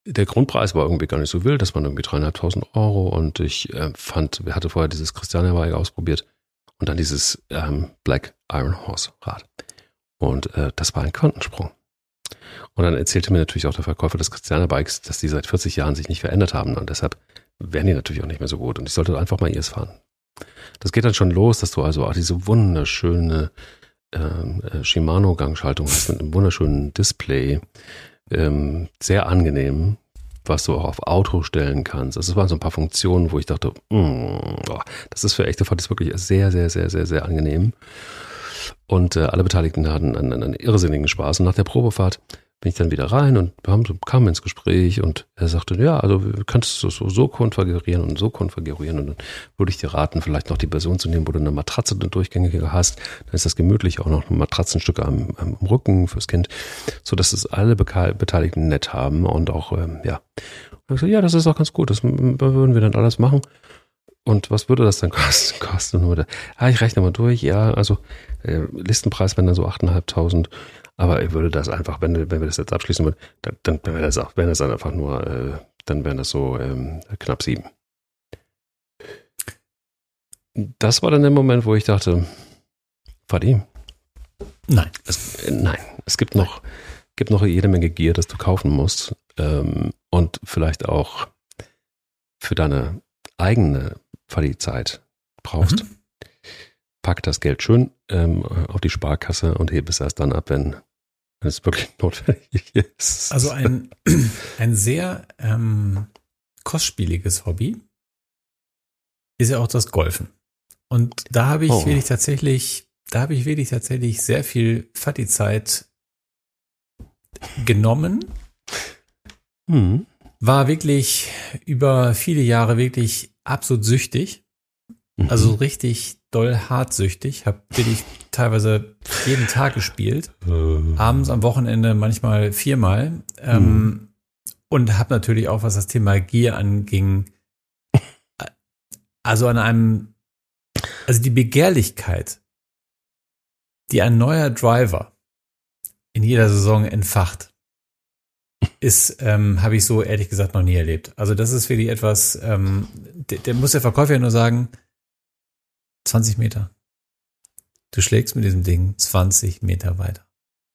der 0.07 0.27
Grundpreis 0.27 0.75
war 0.75 0.85
irgendwie 0.85 1.07
gar 1.07 1.19
nicht 1.19 1.31
so 1.31 1.45
wild, 1.45 1.63
das 1.63 1.75
waren 1.75 1.85
irgendwie 1.85 2.03
dreieinhalbtausend 2.03 2.67
Euro 2.75 3.09
und 3.09 3.41
ich 3.41 3.73
äh, 3.73 3.93
fand, 3.95 4.45
wir 4.45 4.55
hatte 4.55 4.71
vorher 4.71 4.89
dieses 4.89 5.15
Christiane 5.15 5.55
Weige 5.55 5.77
ausprobiert 5.77 6.27
und 6.79 6.89
dann 6.89 6.97
dieses 6.97 7.43
ähm, 7.51 7.91
Black 8.05 8.35
Iron 8.53 8.87
Horse 8.87 9.11
Rad. 9.23 9.45
Und 10.19 10.55
äh, 10.55 10.73
das 10.77 10.95
war 10.95 11.03
ein 11.03 11.13
Quantensprung. 11.13 11.71
Und 12.75 12.85
dann 12.85 12.95
erzählte 12.95 13.33
mir 13.33 13.39
natürlich 13.39 13.67
auch 13.67 13.75
der 13.75 13.85
Verkäufer 13.85 14.19
des 14.19 14.31
Christiane 14.31 14.69
Bikes, 14.69 15.03
dass 15.03 15.19
die 15.19 15.29
seit 15.29 15.47
40 15.47 15.77
Jahren 15.77 15.95
sich 15.95 16.09
nicht 16.09 16.21
verändert 16.21 16.55
haben 16.55 16.77
und 16.77 16.91
deshalb 16.91 17.17
werden 17.59 17.87
die 17.87 17.95
natürlich 17.95 18.23
auch 18.23 18.27
nicht 18.27 18.41
mehr 18.41 18.49
so 18.49 18.59
gut. 18.59 18.79
Und 18.79 18.87
ich 18.87 18.93
sollte 18.93 19.19
einfach 19.19 19.41
mal 19.41 19.55
ihrs 19.55 19.69
fahren. 19.69 20.01
Das 20.81 20.93
geht 20.93 21.05
dann 21.05 21.15
schon 21.15 21.31
los, 21.31 21.61
dass 21.61 21.71
du 21.71 21.83
also 21.83 22.05
auch 22.05 22.13
diese 22.13 22.47
wunderschöne 22.47 23.53
ähm, 24.13 24.63
äh, 24.63 24.83
Shimano-Gangschaltung 24.83 25.87
hast 25.87 26.09
mit 26.09 26.21
einem 26.21 26.35
wunderschönen 26.35 26.93
Display. 26.95 27.61
Ähm, 28.31 28.89
sehr 29.01 29.27
angenehm, 29.27 29.99
was 30.45 30.65
du 30.65 30.75
auch 30.75 30.85
auf 30.85 31.07
Auto 31.07 31.43
stellen 31.43 31.85
kannst. 31.85 32.17
Also 32.17 32.33
es 32.33 32.37
waren 32.37 32.49
so 32.49 32.57
ein 32.57 32.61
paar 32.61 32.71
Funktionen, 32.71 33.33
wo 33.33 33.39
ich 33.39 33.47
dachte, 33.47 33.73
mm, 33.91 34.37
oh, 34.71 34.81
das 35.11 35.25
ist 35.25 35.35
für 35.35 35.47
echte 35.47 35.65
Fahrt 35.65 35.89
wirklich 35.89 36.13
sehr, 36.17 36.51
sehr, 36.51 36.71
sehr, 36.71 36.91
sehr, 36.91 37.07
sehr 37.07 37.25
angenehm. 37.25 37.73
Und 38.87 39.17
äh, 39.17 39.21
alle 39.21 39.43
Beteiligten 39.43 39.91
hatten 39.91 40.17
einen, 40.17 40.33
einen, 40.33 40.55
irrsinnigen 40.55 41.09
Spaß. 41.09 41.41
Und 41.41 41.47
nach 41.47 41.55
der 41.55 41.65
Probefahrt 41.65 42.21
bin 42.61 42.71
ich 42.71 42.77
dann 42.77 42.91
wieder 42.91 43.13
rein 43.13 43.37
und 43.37 43.53
kamen 44.07 44.29
ins 44.29 44.41
Gespräch 44.41 45.03
und 45.03 45.27
er 45.37 45.49
sagte, 45.49 45.75
ja, 45.75 46.01
also 46.01 46.23
kannst 46.47 46.83
du 46.83 46.89
so, 46.89 47.11
so 47.11 47.29
konfigurieren 47.29 48.03
und 48.03 48.19
so 48.19 48.31
konfigurieren 48.31 48.99
und 48.99 49.07
dann 49.09 49.17
würde 49.59 49.71
ich 49.71 49.77
dir 49.77 49.93
raten, 49.93 50.23
vielleicht 50.23 50.49
noch 50.49 50.57
die 50.57 50.69
Version 50.69 50.99
zu 50.99 51.11
nehmen, 51.11 51.29
wo 51.29 51.33
du 51.33 51.39
eine 51.39 51.51
Matratze 51.51 51.95
eine 51.95 52.09
durchgängige 52.09 52.73
hast. 52.73 52.99
Dann 53.27 53.35
ist 53.35 53.45
das 53.45 53.57
gemütlich, 53.57 54.01
auch 54.01 54.07
noch 54.07 54.31
ein 54.31 54.39
Matratzenstück 54.39 54.99
am, 55.01 55.29
am 55.37 55.55
Rücken 55.55 56.09
fürs 56.09 56.27
Kind, 56.27 56.49
so 57.03 57.17
dass 57.17 57.35
es 57.35 57.45
alle 57.45 57.77
Beteiligten 57.77 58.69
nett 58.69 58.95
haben 58.95 59.27
und 59.27 59.51
auch, 59.51 59.73
ähm, 59.73 60.01
ja. 60.05 60.23
Und 60.89 60.95
ich 60.95 61.01
so, 61.01 61.07
ja, 61.07 61.21
das 61.21 61.35
ist 61.35 61.47
auch 61.47 61.57
ganz 61.57 61.73
gut, 61.73 61.91
das 61.91 62.03
würden 62.03 62.75
wir 62.75 62.81
dann 62.81 62.95
alles 62.95 63.19
machen. 63.19 63.43
Und 64.25 64.51
was 64.51 64.71
würde 64.71 64.85
das 64.85 65.01
dann 65.01 65.11
kosten? 65.11 65.61
kosten? 65.61 66.25
Ah, 66.57 66.69
ich 66.71 66.81
rechne 66.81 67.03
mal 67.03 67.13
durch, 67.13 67.43
ja, 67.43 67.75
also 67.75 67.99
äh, 68.43 68.61
Listenpreis 68.73 69.37
wären 69.37 69.47
dann 69.47 69.55
so 69.55 69.67
8.500 69.67 70.49
aber 70.97 71.23
ich 71.23 71.33
würde 71.33 71.51
das 71.51 71.69
einfach, 71.69 72.01
wenn, 72.01 72.31
wenn 72.31 72.41
wir 72.41 72.47
das 72.47 72.57
jetzt 72.57 72.73
abschließen 72.73 73.05
würden, 73.05 73.19
dann, 73.43 73.81
dann 73.83 73.95
wäre 73.95 74.03
das, 74.03 74.19
auch, 74.19 74.37
wären 74.37 74.49
das 74.49 74.59
dann 74.59 74.71
einfach 74.71 74.93
nur, 74.93 75.27
äh, 75.27 75.59
dann 75.87 76.05
wären 76.05 76.19
das 76.19 76.31
so 76.31 76.59
ähm, 76.59 77.01
knapp 77.19 77.43
sieben. 77.43 77.65
Das 80.55 81.03
war 81.03 81.11
dann 81.11 81.23
der 81.23 81.33
Moment, 81.33 81.65
wo 81.65 81.75
ich 81.75 81.85
dachte, 81.85 82.27
Fadi? 83.29 83.61
Nein. 84.69 84.91
Es, 85.05 85.45
äh, 85.45 85.51
nein, 85.51 85.79
es 86.07 86.17
gibt 86.17 86.37
noch, 86.37 86.63
gibt 87.17 87.31
noch 87.31 87.45
jede 87.45 87.69
Menge 87.69 87.91
Gier, 87.91 88.13
das 88.13 88.29
du 88.29 88.37
kaufen 88.37 88.71
musst. 88.71 89.17
Ähm, 89.37 89.91
und 90.11 90.41
vielleicht 90.45 90.89
auch 90.89 91.27
für 92.41 92.55
deine 92.55 93.03
eigene 93.37 93.97
Fadi-Zeit 94.29 95.03
brauchst. 95.43 95.83
Mhm 95.83 95.99
pack 97.05 97.23
das 97.23 97.39
Geld 97.39 97.63
schön 97.63 97.93
ähm, 98.09 98.45
auf 98.45 98.81
die 98.81 98.91
Sparkasse 98.91 99.55
und 99.55 99.71
hebe 99.71 99.91
es 99.91 100.01
erst 100.01 100.19
dann 100.19 100.33
ab, 100.33 100.51
wenn, 100.51 100.75
wenn 101.45 101.49
es 101.49 101.65
wirklich 101.65 101.91
notwendig 102.01 102.75
ist. 102.75 103.33
Also 103.33 103.51
ein, 103.51 103.91
ein 104.59 104.75
sehr 104.75 105.29
ähm, 105.39 106.07
kostspieliges 106.65 107.45
Hobby 107.45 107.77
ist 109.39 109.51
ja 109.51 109.59
auch 109.59 109.69
das 109.69 109.91
Golfen. 109.91 110.29
Und 110.89 111.25
da 111.31 111.47
habe 111.47 111.67
ich 111.67 111.71
oh. 111.71 111.85
wirklich 111.85 112.07
tatsächlich, 112.07 112.89
da 113.11 113.21
habe 113.21 113.35
ich 113.35 113.45
wirklich 113.45 113.69
tatsächlich 113.69 114.23
sehr 114.23 114.43
viel 114.45 114.91
Fatti-Zeit 114.95 115.87
genommen. 117.65 118.25
Hm. 119.71 120.07
War 120.41 120.69
wirklich 120.69 121.31
über 121.65 122.15
viele 122.15 122.43
Jahre 122.43 122.77
wirklich 122.77 123.35
absolut 123.45 123.85
süchtig. 123.85 124.45
Mhm. 125.17 125.31
Also 125.31 125.55
richtig 125.55 126.19
doll 126.31 126.57
hartsüchtig, 126.57 127.47
habe 127.47 127.63
wirklich 127.71 128.05
teilweise 128.35 128.97
jeden 129.27 129.47
Tag 129.47 129.75
gespielt, 129.75 130.33
äh. 130.47 130.97
abends 130.99 131.31
am 131.31 131.43
Wochenende 131.43 131.95
manchmal 131.95 132.53
viermal 132.53 133.23
ähm, 133.39 133.65
mhm. 133.65 134.09
und 134.69 134.99
habe 134.99 135.15
natürlich 135.15 135.49
auch, 135.49 135.63
was 135.63 135.75
das 135.75 135.87
Thema 135.87 136.21
Gier 136.21 136.57
anging, 136.57 137.31
also 139.23 139.49
an 139.49 139.59
einem, 139.59 140.15
also 141.07 141.23
die 141.23 141.31
Begehrlichkeit, 141.31 142.41
die 143.91 144.03
ein 144.03 144.19
neuer 144.19 144.51
Driver 144.51 145.13
in 146.13 146.23
jeder 146.23 146.49
Saison 146.49 146.85
entfacht, 146.85 147.55
ist, 148.81 149.17
ähm, 149.21 149.63
habe 149.63 149.77
ich 149.77 149.85
so 149.85 150.03
ehrlich 150.03 150.29
gesagt 150.29 150.55
noch 150.55 150.63
nie 150.63 150.75
erlebt. 150.75 151.13
Also 151.17 151.35
das 151.35 151.53
ist 151.53 151.69
wirklich 151.69 151.89
etwas, 151.89 152.39
ähm, 152.43 152.89
der, 153.31 153.39
der 153.39 153.55
muss 153.55 153.73
der 153.73 153.81
Verkäufer 153.81 154.15
ja 154.15 154.19
nur 154.19 154.31
sagen, 154.31 154.69
20 156.07 156.39
Meter. 156.39 156.71
Du 157.95 158.01
schlägst 158.01 158.35
mit 158.35 158.45
diesem 158.45 158.65
Ding 158.65 158.99
20 158.99 159.63
Meter 159.63 159.99
weiter. 159.99 160.27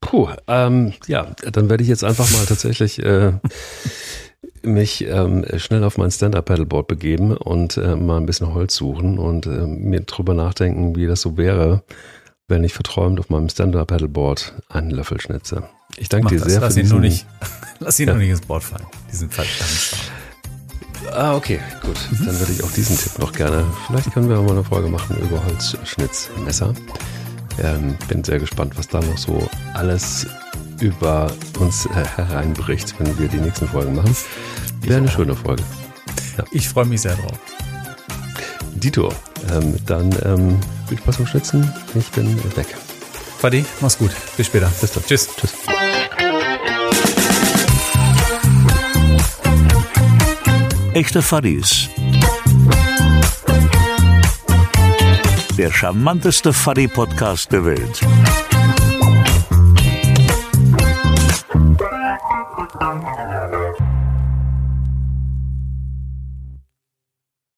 Puh, 0.07 0.29
ähm, 0.47 0.93
ja, 1.07 1.27
dann 1.51 1.69
werde 1.69 1.83
ich 1.83 1.89
jetzt 1.89 2.05
einfach 2.05 2.31
mal 2.31 2.45
tatsächlich 2.45 3.03
äh, 3.03 3.33
mich 4.63 5.05
ähm, 5.05 5.45
schnell 5.57 5.83
auf 5.83 5.97
mein 5.97 6.11
Stand-Up-Paddleboard 6.11 6.87
begeben 6.87 7.35
und 7.35 7.75
äh, 7.75 7.97
mal 7.97 8.15
ein 8.15 8.25
bisschen 8.25 8.53
Holz 8.53 8.75
suchen 8.75 9.19
und 9.19 9.47
äh, 9.47 9.67
mir 9.67 9.99
drüber 9.99 10.33
nachdenken, 10.33 10.95
wie 10.95 11.07
das 11.07 11.19
so 11.19 11.35
wäre, 11.35 11.83
wenn 12.47 12.63
ich 12.63 12.73
verträumt 12.73 13.19
auf 13.19 13.29
meinem 13.29 13.49
Stand-Up-Paddleboard 13.49 14.53
einen 14.69 14.91
Löffel 14.91 15.19
schnitze. 15.19 15.63
Ich 15.97 16.07
danke 16.07 16.23
Mach 16.23 16.31
dir 16.31 16.39
das, 16.39 16.51
sehr 16.53 16.61
lass 16.61 16.75
für 16.75 16.79
ihn 16.79 16.83
diesen, 16.83 16.95
nur 16.95 17.01
nicht, 17.01 17.25
Lass 17.79 17.99
ihn 17.99 18.07
ja. 18.07 18.13
nur 18.13 18.21
nicht 18.21 18.31
ins 18.31 18.41
Board 18.41 18.63
fallen, 18.63 18.85
diesen 19.11 19.29
verdammten 19.29 19.99
Ah, 21.11 21.35
okay, 21.35 21.59
gut. 21.81 21.97
Mhm. 22.11 22.25
Dann 22.25 22.39
würde 22.39 22.53
ich 22.53 22.63
auch 22.63 22.71
diesen 22.71 22.97
Tipp 22.97 23.19
noch 23.19 23.33
gerne. 23.33 23.65
Vielleicht 23.87 24.13
können 24.13 24.29
wir 24.29 24.41
mal 24.41 24.51
eine 24.51 24.63
Folge 24.63 24.87
machen 24.87 25.17
über 25.17 25.43
Holzschnitzmesser. 25.45 26.73
Ähm, 27.63 27.97
bin 28.07 28.23
sehr 28.23 28.39
gespannt, 28.39 28.77
was 28.77 28.87
da 28.87 28.99
noch 28.99 29.17
so 29.17 29.49
alles 29.73 30.27
über 30.79 31.31
uns 31.59 31.85
äh, 31.87 32.05
hereinbricht, 32.15 32.93
wenn 32.99 33.17
wir 33.17 33.27
die 33.27 33.37
nächsten 33.37 33.67
Folgen 33.67 33.95
machen. 33.95 34.15
Wäre 34.81 34.97
eine 34.97 35.09
schöne 35.09 35.35
Folge. 35.35 35.63
Ja. 36.37 36.43
Ich 36.51 36.69
freue 36.69 36.85
mich 36.85 37.01
sehr 37.01 37.15
drauf. 37.15 37.39
Dito, 38.75 39.11
ähm, 39.51 39.75
dann 39.85 40.15
ähm, 40.23 40.59
viel 40.87 40.99
Spaß 40.99 41.17
beim 41.17 41.27
Schnitzen. 41.27 41.73
Ich 41.95 42.09
bin 42.11 42.37
weg. 42.55 42.67
Fadi, 43.39 43.65
mach's 43.81 43.97
gut. 43.97 44.11
Bis 44.35 44.47
später. 44.47 44.71
Bis 44.79 44.91
dann. 44.91 45.03
Tschüss. 45.03 45.29
Tschüss. 45.35 45.53
Echte 50.93 51.21
Fadis 51.21 51.89
der 55.57 55.71
charmanteste 55.71 56.53
Fuddy-Podcast 56.53 57.51
der 57.51 57.65
Welt. 57.65 58.01